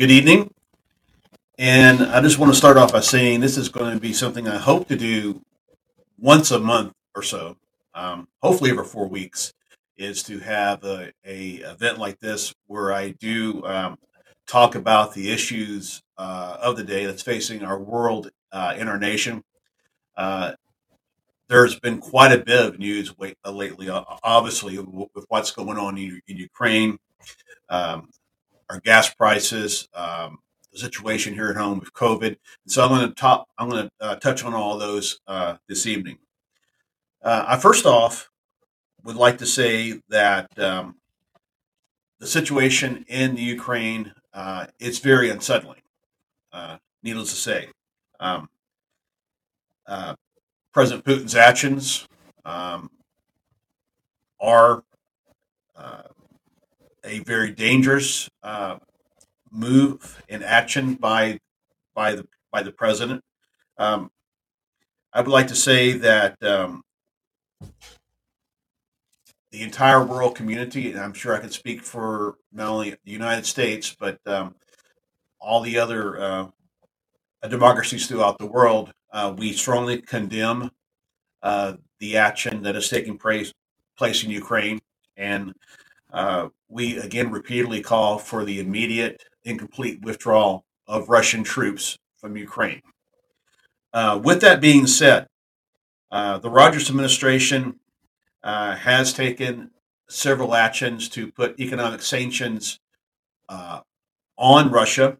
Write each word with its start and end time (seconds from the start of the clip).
good 0.00 0.10
evening. 0.10 0.50
And 1.58 2.00
I 2.00 2.22
just 2.22 2.38
want 2.38 2.50
to 2.50 2.56
start 2.56 2.78
off 2.78 2.90
by 2.90 3.00
saying 3.00 3.40
this 3.40 3.58
is 3.58 3.68
going 3.68 3.92
to 3.92 4.00
be 4.00 4.14
something 4.14 4.48
I 4.48 4.56
hope 4.56 4.88
to 4.88 4.96
do 4.96 5.42
once 6.18 6.50
a 6.50 6.58
month 6.58 6.94
or 7.14 7.22
so, 7.22 7.58
um, 7.94 8.26
hopefully 8.42 8.70
every 8.70 8.86
four 8.86 9.08
weeks, 9.08 9.52
is 9.98 10.22
to 10.22 10.38
have 10.38 10.82
a, 10.84 11.12
a 11.22 11.56
event 11.56 11.98
like 11.98 12.18
this 12.18 12.54
where 12.66 12.94
I 12.94 13.10
do 13.10 13.62
um, 13.66 13.98
talk 14.46 14.74
about 14.74 15.12
the 15.12 15.30
issues 15.30 16.02
uh, 16.16 16.56
of 16.62 16.78
the 16.78 16.84
day 16.84 17.04
that's 17.04 17.20
facing 17.20 17.62
our 17.62 17.78
world 17.78 18.30
uh, 18.52 18.72
and 18.74 18.88
our 18.88 18.98
nation. 18.98 19.44
Uh, 20.16 20.52
there's 21.50 21.78
been 21.78 21.98
quite 21.98 22.32
a 22.32 22.42
bit 22.42 22.64
of 22.64 22.78
news 22.78 23.12
uh, 23.20 23.50
lately, 23.50 23.90
obviously, 23.90 24.78
with 24.78 25.26
what's 25.28 25.50
going 25.50 25.76
on 25.76 25.98
in, 25.98 26.22
in 26.26 26.38
Ukraine, 26.38 26.96
um, 27.68 28.08
our 28.70 28.80
gas 28.80 29.12
prices, 29.12 29.88
um, 29.94 30.38
the 30.72 30.78
situation 30.78 31.34
here 31.34 31.48
at 31.48 31.56
home 31.56 31.80
with 31.80 31.92
COVID. 31.92 32.36
So 32.68 32.82
I'm 32.82 32.90
going 32.90 33.08
to 33.08 33.14
talk. 33.14 33.48
I'm 33.58 33.68
going 33.68 33.88
to 33.88 33.90
uh, 34.00 34.14
touch 34.16 34.44
on 34.44 34.54
all 34.54 34.78
those 34.78 35.20
uh, 35.26 35.56
this 35.68 35.86
evening. 35.86 36.18
Uh, 37.22 37.44
I 37.48 37.58
first 37.58 37.84
off 37.84 38.30
would 39.02 39.16
like 39.16 39.38
to 39.38 39.46
say 39.46 40.00
that 40.08 40.56
um, 40.58 40.96
the 42.20 42.26
situation 42.26 43.04
in 43.08 43.34
the 43.34 43.42
Ukraine 43.42 44.12
uh, 44.32 44.66
is 44.78 45.00
very 45.00 45.30
unsettling. 45.30 45.82
Uh, 46.52 46.76
needless 47.02 47.30
to 47.30 47.36
say, 47.36 47.68
um, 48.20 48.48
uh, 49.86 50.14
President 50.72 51.04
Putin's 51.04 51.34
actions 51.34 52.06
um, 52.44 52.90
are 54.40 54.84
a 57.04 57.20
very 57.20 57.50
dangerous 57.52 58.28
move 59.50 60.22
in 60.28 60.42
action 60.42 60.94
by 60.94 61.38
by 61.94 62.14
the 62.14 62.26
by 62.52 62.62
the 62.62 62.72
president. 62.72 63.22
Um, 63.78 64.10
I 65.12 65.20
would 65.20 65.30
like 65.30 65.48
to 65.48 65.56
say 65.56 65.92
that 65.92 66.42
um, 66.42 66.82
the 69.50 69.62
entire 69.62 70.04
world 70.04 70.36
community, 70.36 70.92
and 70.92 71.00
I'm 71.00 71.14
sure 71.14 71.34
I 71.34 71.40
can 71.40 71.50
speak 71.50 71.82
for 71.82 72.36
not 72.52 72.68
only 72.68 72.90
the 72.90 73.10
United 73.10 73.46
States 73.46 73.94
but 73.98 74.18
um, 74.26 74.54
all 75.40 75.60
the 75.60 75.78
other 75.78 76.20
uh, 76.20 76.46
democracies 77.48 78.06
throughout 78.06 78.38
the 78.38 78.46
world, 78.46 78.92
uh, 79.12 79.34
we 79.36 79.52
strongly 79.52 80.00
condemn 80.02 80.70
uh, 81.42 81.74
the 81.98 82.16
action 82.16 82.62
that 82.62 82.76
is 82.76 82.88
taking 82.88 83.18
place 83.18 83.52
place 83.96 84.24
in 84.24 84.30
Ukraine, 84.30 84.80
and 85.16 85.54
uh, 86.12 86.48
we 86.68 86.98
again 86.98 87.30
repeatedly 87.30 87.82
call 87.82 88.18
for 88.18 88.44
the 88.44 88.60
immediate 88.60 89.22
incomplete 89.44 90.00
withdrawal 90.02 90.64
of 90.86 91.08
Russian 91.08 91.44
troops 91.44 91.98
from 92.16 92.36
Ukraine. 92.36 92.82
Uh, 93.92 94.20
with 94.22 94.40
that 94.40 94.60
being 94.60 94.86
said, 94.86 95.26
uh, 96.10 96.38
the 96.38 96.50
Rogers 96.50 96.90
administration 96.90 97.80
uh, 98.42 98.76
has 98.76 99.12
taken 99.12 99.70
several 100.08 100.54
actions 100.54 101.08
to 101.10 101.30
put 101.30 101.58
economic 101.60 102.02
sanctions 102.02 102.80
uh, 103.48 103.80
on 104.36 104.70
Russia. 104.70 105.18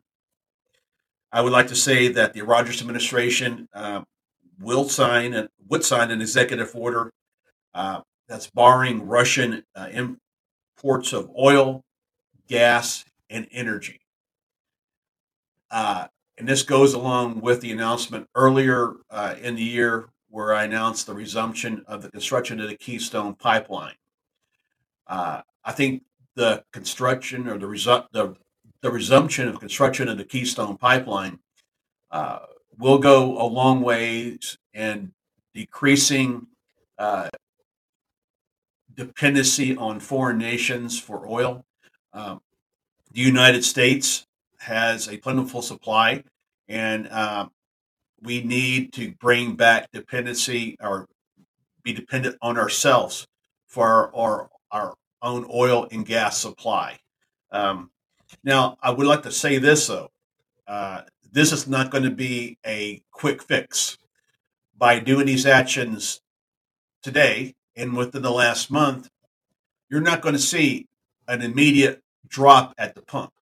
I 1.33 1.43
would 1.43 1.53
like 1.53 1.69
to 1.69 1.77
say 1.77 2.09
that 2.09 2.33
the 2.33 2.43
Rogers 2.43 2.81
administration 2.81 3.69
uh, 3.73 4.03
will 4.61 4.89
sign 4.89 5.33
and 5.33 5.49
would 5.69 5.85
sign 5.85 6.11
an 6.11 6.21
executive 6.21 6.75
order 6.75 7.13
uh, 7.75 8.01
that's 8.29 8.51
barring 8.51 9.07
Russian 9.07 9.63
imports 10.83 11.13
of 11.13 11.31
oil, 11.39 11.85
gas, 12.49 13.05
and 13.29 13.47
energy. 13.53 14.01
Uh, 15.71 16.07
and 16.39 16.49
this 16.49 16.63
goes 16.63 16.95
along 16.95 17.41
with 17.43 17.61
the 17.61 17.71
announcement 17.71 18.27
earlier 18.35 18.95
uh, 19.11 19.35
in 19.43 19.57
the 19.57 19.63
year 19.63 20.09
where 20.31 20.55
I 20.55 20.65
announced 20.65 21.07
the 21.07 21.15
resumption 21.15 21.85
of 21.87 22.03
the 22.03 22.11
construction 22.11 22.61
of 22.61 22.69
the 22.69 22.77
Keystone 22.77 23.35
Pipeline. 23.35 23.97
Uh, 25.07 25.43
I 25.65 25.73
think 25.73 26.05
the 26.35 26.65
construction 26.73 27.47
or 27.47 27.59
the, 27.59 28.07
the, 28.13 28.37
the 28.81 28.91
resumption 28.91 29.49
of 29.49 29.61
construction 29.61 30.09
of 30.09 30.17
the 30.17 30.25
Keystone 30.25 30.79
Pipeline 30.79 31.41
uh, 32.11 32.39
will 32.79 32.99
go 32.99 33.39
a 33.39 33.45
long 33.45 33.83
ways 33.83 34.57
in 34.73 35.13
decreasing 35.53 36.47
uh, 36.97 37.29
dependency 39.01 39.77
on 39.77 39.99
foreign 39.99 40.39
nations 40.39 41.01
for 41.01 41.27
oil. 41.27 41.65
Um, 42.13 42.41
the 43.13 43.21
United 43.21 43.65
States 43.65 44.27
has 44.59 45.09
a 45.09 45.17
plentiful 45.17 45.63
supply, 45.63 46.23
and 46.69 47.09
uh, 47.09 47.49
we 48.23 48.43
need 48.43 48.93
to 48.93 49.13
bring 49.13 49.57
back 49.57 49.91
dependency 49.91 50.77
or 50.81 51.09
be 51.83 51.95
dependent 51.95 52.37
on 52.43 52.59
ourselves 52.59 53.27
for 53.67 54.15
our, 54.15 54.51
our 54.71 54.95
own 55.23 55.47
oil 55.53 55.89
and 55.91 56.05
gas 56.05 56.37
supply. 56.37 56.99
Um, 57.51 57.91
now, 58.45 58.77
I 58.83 58.91
would 58.91 59.07
like 59.07 59.23
to 59.23 59.33
say 59.33 59.57
this 59.59 59.87
though 59.87 60.11
uh, 60.69 61.03
this 61.33 61.53
is 61.53 61.67
not 61.67 61.91
going 61.91 62.05
to 62.05 62.11
be 62.11 62.59
a 62.67 63.03
quick 63.13 63.43
fix. 63.43 63.97
By 64.77 64.99
doing 64.99 65.27
these 65.27 65.45
actions 65.45 66.23
today 67.03 67.55
and 67.77 67.97
within 67.97 68.23
the 68.23 68.31
last 68.31 68.71
month, 68.71 69.09
you're 69.89 70.01
not 70.01 70.21
going 70.21 70.35
to 70.35 70.41
see 70.41 70.87
an 71.27 71.43
immediate 71.43 72.03
drop 72.29 72.75
at 72.79 72.95
the 72.95 73.03
pump 73.03 73.33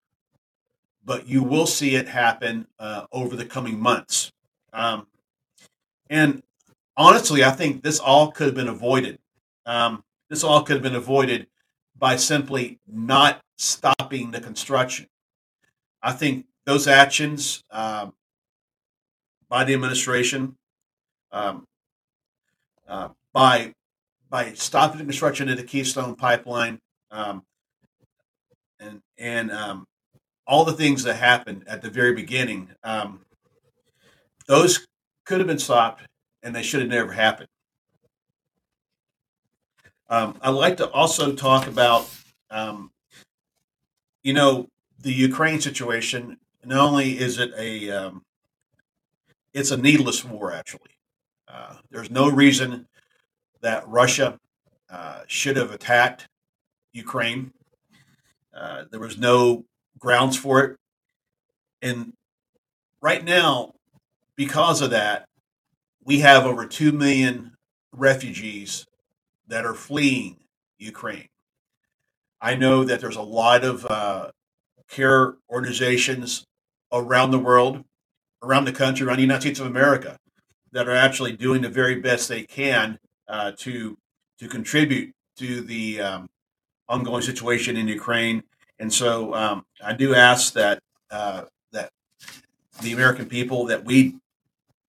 but 1.09 1.27
you 1.27 1.43
will 1.43 1.67
see 1.67 1.95
it 1.95 2.07
happen 2.07 2.67
uh, 2.79 3.07
over 3.11 3.35
the 3.35 3.47
coming 3.47 3.81
months. 3.81 4.31
Um, 4.75 5.07
and 6.11 6.43
honestly, 6.99 7.43
I 7.43 7.51
think 7.51 7.83
this 7.83 7.99
all 7.99 8.31
could 8.31 8.49
have 8.49 8.55
been 8.55 8.69
avoided. 8.69 9.19
Um, 9.65 10.05
this 10.29 10.45
all 10.45 10.63
could 10.63 10.75
have 10.75 10.83
been 10.83 10.95
avoided 10.95 11.47
by 11.97 12.17
simply 12.17 12.79
not 12.87 13.41
stopping 13.57 14.33
the 14.33 14.41
construction. 14.43 15.07
I 16.03 16.13
think 16.13 16.45
those 16.67 16.87
actions 16.87 17.65
uh, 17.71 18.09
by 19.49 19.65
the 19.65 19.73
administration, 19.73 20.57
um, 21.33 21.65
uh, 22.87 23.09
by 23.33 23.73
by 24.31 24.53
stopping 24.53 24.99
the 24.99 25.05
construction 25.05 25.49
of 25.49 25.57
the 25.57 25.63
Keystone 25.65 26.15
Pipeline, 26.15 26.79
um, 27.11 27.43
and 28.81 29.01
and 29.17 29.51
um, 29.51 29.87
all 30.47 30.65
the 30.65 30.73
things 30.73 31.03
that 31.05 31.15
happened 31.15 31.65
at 31.67 31.83
the 31.83 31.91
very 31.91 32.15
beginning, 32.15 32.71
um, 32.85 33.21
those 34.47 34.87
could 35.25 35.39
have 35.39 35.47
been 35.47 35.59
stopped 35.59 36.03
and 36.43 36.55
they 36.55 36.63
should 36.63 36.81
have 36.81 36.89
never 36.89 37.13
happened. 37.13 37.49
Um, 40.09 40.39
I'd 40.41 40.51
like 40.51 40.79
to 40.79 40.89
also 40.91 41.35
talk 41.35 41.67
about, 41.67 42.09
um, 42.51 42.91
you 44.23 44.33
know, 44.33 44.69
the 44.99 45.13
Ukraine 45.13 45.61
situation. 45.61 46.39
Not 46.65 46.79
only 46.79 47.19
is 47.19 47.39
it 47.39 47.53
a, 47.59 47.91
um, 47.91 48.23
it's 49.53 49.71
a 49.71 49.77
needless 49.77 50.25
war. 50.25 50.51
Actually, 50.51 50.97
uh, 51.47 51.75
there's 51.91 52.11
no 52.11 52.31
reason 52.31 52.87
that 53.61 53.87
Russia 53.89 54.39
uh, 54.91 55.21
should 55.27 55.57
have 55.57 55.71
attacked 55.71 56.27
Ukraine. 56.93 57.53
Uh, 58.55 58.85
there 58.91 59.01
was 59.01 59.19
no 59.19 59.65
grounds 59.99 60.37
for 60.37 60.61
it. 60.65 60.77
And 61.83 62.13
right 63.01 63.25
now, 63.25 63.75
because 64.37 64.81
of 64.81 64.91
that, 64.91 65.27
we 66.05 66.21
have 66.21 66.47
over 66.47 66.67
2 66.67 66.93
million 66.93 67.53
refugees 67.93 68.87
that 69.47 69.65
are 69.65 69.75
fleeing 69.75 70.37
Ukraine. 70.79 71.29
I 72.41 72.55
know 72.55 72.85
that 72.85 73.01
there's 73.01 73.17
a 73.17 73.23
lot 73.23 73.65
of 73.65 73.85
uh, 73.87 74.31
care 74.89 75.35
organizations 75.51 76.45
around 76.93 77.31
the 77.31 77.39
world, 77.39 77.85
around 78.43 78.65
the 78.65 78.73
country, 78.73 79.07
around 79.07 79.17
the 79.17 79.23
United 79.23 79.43
States 79.43 79.61
of 79.61 79.67
America, 79.67 80.17
that 80.73 80.89
are 80.89 80.95
actually 80.95 81.33
doing 81.33 81.63
the 81.63 81.69
very 81.69 81.97
best 81.97 82.29
they 82.29 82.43
can 82.43 82.99
uh, 83.29 83.53
to 83.59 83.97
to 84.39 84.49
contribute 84.49 85.13
to 85.37 85.61
the 85.61 86.01
um, 86.01 86.29
ongoing 86.89 87.23
situation 87.23 87.77
in 87.77 87.89
Ukraine 87.89 88.43
and 88.79 88.93
so 88.93 89.35
um, 89.35 89.67
I 89.85 89.93
do 89.93 90.15
ask 90.15 90.53
that 90.55 90.83
uh, 91.11 91.45
that 91.73 91.91
the 92.81 92.93
American 92.93 93.27
people 93.27 93.67
that 93.67 93.85
we 93.85 94.17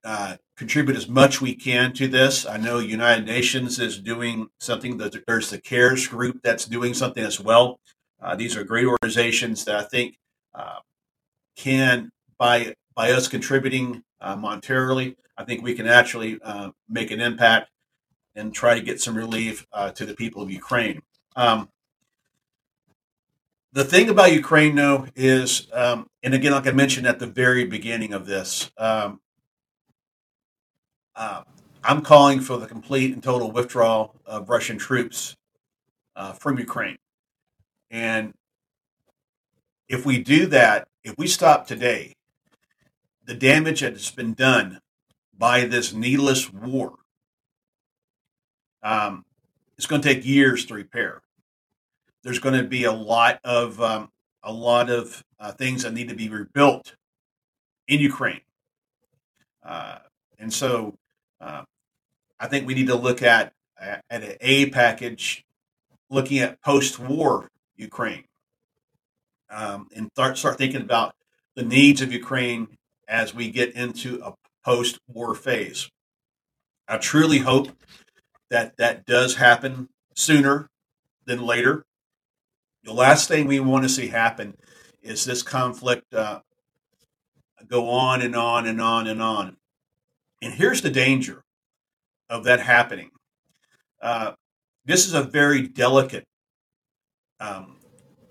uh, 0.03 0.38
contribute 0.56 0.95
as 0.95 1.07
much 1.07 1.41
we 1.41 1.56
can 1.56 1.94
to 1.94 2.07
this. 2.07 2.45
I 2.45 2.57
know 2.57 2.80
United 2.80 3.25
Nations 3.25 3.80
is 3.80 3.97
doing 4.00 4.50
something. 4.59 4.97
There's 4.97 5.50
the 5.50 5.59
CARES 5.59 6.07
group 6.07 6.41
that's 6.44 6.65
doing 6.65 6.94
something 6.94 7.24
as 7.24 7.39
well. 7.39 7.80
Uh, 8.21 8.36
these 8.36 8.56
are 8.56 8.63
great 8.63 8.86
organizations 8.86 9.65
that 9.65 9.75
I 9.75 9.83
think 9.83 10.18
uh, 10.53 10.80
can 11.56 12.12
by 12.38 12.75
by 12.95 13.12
us 13.12 13.27
contributing 13.27 14.03
uh, 14.21 14.36
monetarily, 14.36 15.15
I 15.38 15.45
think 15.45 15.63
we 15.63 15.74
can 15.74 15.88
actually 15.88 16.38
make 16.89 17.12
an 17.12 17.21
impact 17.21 17.69
and 18.39 18.53
try 18.53 18.74
to 18.74 18.81
get 18.81 19.01
some 19.01 19.15
relief 19.15 19.68
to 19.95 20.06
the 20.06 20.15
people 20.15 20.41
of 20.41 20.50
Ukraine. 20.50 21.01
Um, 21.36 21.69
the 23.71 23.83
thing 23.83 24.09
about 24.09 24.31
Ukraine, 24.33 24.75
though, 24.75 25.06
is, 25.15 25.68
um, 25.74 26.07
and 26.24 26.33
again, 26.33 26.53
like 26.53 26.65
I 26.65 26.71
mentioned 26.71 27.06
at 27.06 27.19
the 27.19 27.27
very 27.27 27.65
beginning 27.65 28.13
of 28.13 28.25
this, 28.25 28.71
um, 28.80 29.21
uh, 31.15 31.44
I'm 31.83 32.01
calling 32.01 32.39
for 32.39 32.57
the 32.57 32.65
complete 32.65 33.13
and 33.13 33.21
total 33.21 33.51
withdrawal 33.51 34.15
of 34.25 34.50
Russian 34.50 34.80
troops 34.80 35.38
uh, 36.15 36.33
from 36.33 36.57
Ukraine. 36.57 36.97
And 37.91 38.33
if 39.88 40.06
we 40.06 40.18
do 40.18 40.47
that, 40.47 40.88
if 41.03 41.15
we 41.18 41.27
stop 41.27 41.68
today, 41.68 42.15
the 43.25 43.36
damage 43.36 43.81
that 43.81 43.94
has 43.94 44.09
been 44.09 44.33
done 44.33 44.80
by 45.38 45.65
this 45.65 45.94
needless 45.94 46.51
war 46.51 46.95
um, 48.84 49.26
it's 49.78 49.88
going 49.88 50.02
to 50.02 50.14
take 50.14 50.26
years 50.26 50.66
to 50.66 50.74
repair. 50.74 51.22
There's 52.24 52.40
going 52.40 52.62
to 52.62 52.68
be 52.68 52.84
a 52.84 52.92
lot 52.92 53.40
of 53.44 53.81
um, 53.81 54.12
a 54.44 54.52
lot 54.52 54.90
of 54.90 55.24
uh, 55.40 55.52
things 55.52 55.84
that 55.84 55.94
need 55.94 56.10
to 56.10 56.16
be 56.16 56.30
rebuilt 56.30 56.96
in 57.88 58.00
Ukraine, 58.00 58.42
uh, 59.64 60.00
and 60.38 60.52
so 60.54 60.98
uh, 61.40 61.64
I 62.40 62.48
think 62.48 62.68
we 62.68 62.74
need 62.74 62.88
to 62.88 62.96
look 62.96 63.22
at 63.22 63.54
at 63.80 64.04
an 64.10 64.34
A 64.42 64.70
package, 64.70 65.46
looking 66.10 66.40
at 66.40 66.62
post-war 66.62 67.50
Ukraine, 67.78 68.25
um, 69.50 69.88
and 69.96 70.10
start 70.14 70.38
start 70.38 70.58
thinking 70.58 70.82
about 70.82 71.16
the 71.56 71.64
needs 71.64 72.02
of 72.02 72.12
Ukraine 72.12 72.78
as 73.08 73.34
we 73.34 73.50
get 73.50 73.74
into 73.75 74.22
a 74.24 74.34
post-war 74.64 75.36
phase. 75.36 75.90
I 76.88 76.98
truly 76.98 77.40
hope 77.40 77.70
that 78.50 78.78
that 78.78 79.06
does 79.06 79.36
happen 79.36 79.90
sooner 80.16 80.69
than 81.25 81.42
later. 81.42 81.86
The 82.84 82.94
last 82.94 83.28
thing 83.28 83.48
we 83.48 83.60
want 83.60 83.84
to 83.84 83.90
see 83.90 84.07
happen 84.07 84.56
is 85.01 85.25
this 85.25 85.44
conflict 85.44 86.13
uh, 86.13 86.42
go 87.68 87.90
on 87.90 88.22
and 88.22 88.36
on 88.36 88.68
and 88.68 88.81
on 88.81 89.07
and 89.07 89.22
on. 89.22 89.57
And 90.42 90.54
here's 90.54 90.81
the 90.81 90.90
danger 90.90 91.44
of 92.30 92.44
that 92.46 92.60
happening. 92.60 93.10
Uh, 94.01 94.34
this 94.86 95.06
is 95.06 95.13
a 95.13 95.24
very 95.24 95.68
delicate 95.68 96.25
um, 97.40 97.78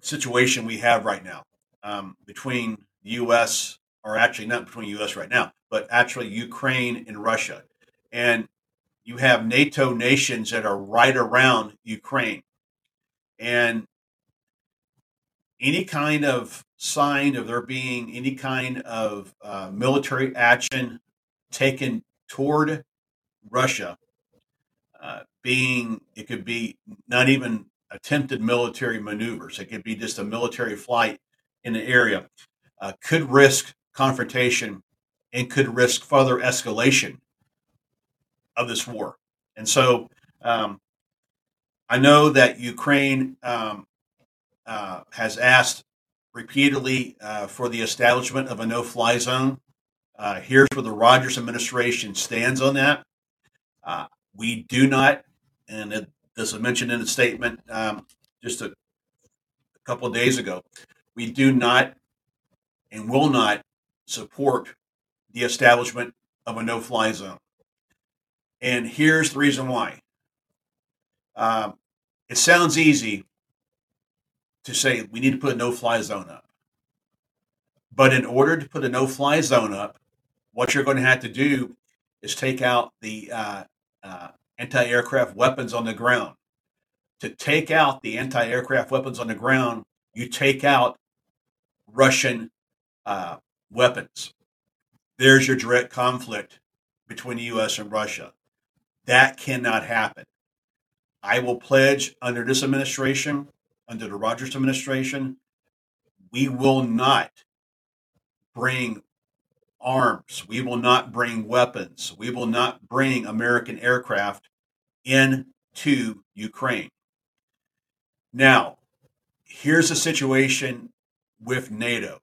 situation 0.01 0.65
we 0.65 0.79
have 0.79 1.05
right 1.05 1.23
now 1.23 1.43
um, 1.83 2.17
between 2.27 2.79
the 3.03 3.11
U.S. 3.11 3.79
or 4.03 4.17
actually 4.17 4.47
not 4.47 4.67
between 4.67 4.89
U.S. 4.91 5.17
right 5.17 5.29
now, 5.29 5.53
but 5.71 5.87
actually 5.91 6.29
Ukraine 6.29 7.05
and 7.07 7.23
Russia. 7.23 7.63
And 8.13 8.49
you 9.09 9.17
have 9.17 9.47
NATO 9.47 9.95
nations 9.95 10.51
that 10.51 10.67
are 10.67 10.77
right 10.77 11.17
around 11.17 11.73
Ukraine. 11.83 12.43
And 13.39 13.85
any 15.59 15.87
kind 15.87 16.27
of 16.27 16.63
sign 16.77 17.35
of 17.35 17.47
there 17.47 17.63
being 17.63 18.13
any 18.15 18.35
kind 18.35 18.83
of 18.83 19.35
uh, 19.43 19.71
military 19.73 20.37
action 20.37 21.01
taken 21.51 22.05
toward 22.29 22.85
Russia, 23.49 23.97
uh, 25.01 25.21
being 25.43 26.03
it 26.15 26.29
could 26.29 26.45
be 26.45 26.77
not 27.09 27.31
even 27.31 27.65
attempted 27.91 28.43
military 28.43 29.01
maneuvers, 29.01 29.59
it 29.59 29.71
could 29.71 29.85
be 29.85 29.97
just 29.97 30.19
a 30.19 30.25
military 30.25 30.77
flight 30.77 31.19
in 31.65 31.73
the 31.73 31.83
area, 31.83 32.29
uh, 32.83 32.93
could 33.03 33.33
risk 33.33 33.75
confrontation 33.95 34.83
and 35.33 35.51
could 35.51 35.75
risk 35.75 36.05
further 36.05 36.37
escalation 36.37 37.21
of 38.59 38.69
this 38.69 38.87
war. 38.87 39.17
And 39.57 39.67
so 39.67 40.11
um, 40.43 40.81
I 41.89 41.99
know 41.99 42.29
that 42.31 42.61
Ukraine 42.61 43.37
um, 43.43 43.87
uh, 44.67 45.03
has 45.13 45.39
asked 45.39 45.85
repeatedly 46.35 47.17
uh, 47.21 47.47
for 47.47 47.69
the 47.69 47.81
establishment 47.81 48.49
of 48.49 48.61
a 48.61 48.67
no 48.67 48.83
fly 48.83 49.17
zone. 49.19 49.59
Uh, 50.19 50.41
here's 50.41 50.69
where 50.75 50.83
the 50.83 50.91
Rogers 50.91 51.39
administration 51.39 52.15
stands 52.15 52.61
on 52.61 52.75
that. 52.75 53.05
Uh, 53.83 54.07
we 54.37 54.65
do 54.65 54.87
not, 54.87 55.25
and 55.69 55.93
this 56.37 56.53
was 56.53 56.61
mentioned 56.61 56.93
in 56.93 57.01
a 57.01 57.07
statement 57.07 57.61
um, 57.71 58.07
just 58.43 58.61
a, 58.61 58.67
a 58.67 59.85
couple 59.85 60.07
of 60.07 60.13
days 60.13 60.37
ago, 60.37 60.63
we 61.15 61.31
do 61.31 61.53
not 61.53 61.95
and 62.91 63.09
will 63.09 63.31
not 63.31 63.63
support 64.07 64.75
the 65.33 65.43
establishment 65.43 66.15
of 66.47 66.57
a 66.57 66.63
no 66.63 66.81
fly 66.81 67.13
zone. 67.13 67.39
And 68.61 68.87
here's 68.87 69.33
the 69.33 69.39
reason 69.39 69.69
why. 69.69 70.01
Um, 71.37 71.75
it 72.29 72.37
sounds 72.37 72.77
easy 72.77 73.25
to 74.65 74.75
say 74.75 75.07
we 75.11 75.21
need 75.21 75.33
to 75.33 75.39
put 75.39 75.55
a 75.55 75.57
no 75.57 75.73
fly 75.73 76.01
zone 76.03 76.29
up. 76.29 76.45
But 77.95 78.13
in 78.13 78.25
order 78.25 78.57
to 78.57 78.69
put 78.69 78.85
a 78.85 78.89
no 78.89 79.07
fly 79.07 79.41
zone 79.41 79.73
up, 79.73 79.99
what 80.53 80.75
you're 80.75 80.85
going 80.85 80.97
to 80.97 81.03
have 81.03 81.21
to 81.21 81.29
do 81.29 81.77
is 82.23 82.35
take 82.35 82.61
out 82.61 82.93
the 83.01 83.31
uh, 83.33 83.65
uh, 84.03 84.29
anti 84.59 84.85
aircraft 84.85 85.37
weapons 85.37 85.73
on 85.73 85.85
the 85.85 85.95
ground. 85.95 86.35
To 87.21 87.29
take 87.29 87.71
out 87.71 88.03
the 88.03 88.19
anti 88.19 88.47
aircraft 88.47 88.91
weapons 88.91 89.19
on 89.19 89.29
the 89.29 89.35
ground, 89.35 89.85
you 90.15 90.29
take 90.29 90.65
out 90.65 90.99
Russian 91.93 92.51
uh, 93.07 93.37
weapons. 93.71 94.35
There's 95.17 95.49
your 95.49 95.57
direct 95.57 95.91
conflict 95.91 96.61
between 97.09 97.39
the 97.39 97.45
U.S. 97.45 97.79
and 97.79 97.91
Russia. 97.91 98.33
That 99.09 99.39
cannot 99.39 99.87
happen. 99.87 100.25
I 101.23 101.39
will 101.39 101.57
pledge 101.57 102.15
under 102.21 102.45
this 102.45 102.63
administration, 102.63 103.49
under 103.89 104.07
the 104.07 104.17
Rogers 104.17 104.55
administration, 104.55 105.39
we 106.31 106.47
will 106.47 106.83
not 106.83 107.31
bring 108.55 109.03
arms. 109.81 110.47
We 110.47 110.61
will 110.61 110.77
not 110.77 111.11
bring 111.11 111.49
weapons. 111.49 112.15
We 112.19 112.29
will 112.29 112.47
not 112.47 112.87
bring 112.87 113.25
American 113.25 113.79
aircraft 113.79 114.51
into 115.07 116.23
Ukraine. 116.35 116.91
Now, 118.35 118.77
here's 119.43 119.89
the 119.89 119.97
situation 119.97 120.91
with 121.43 121.71
NATO. 121.71 122.21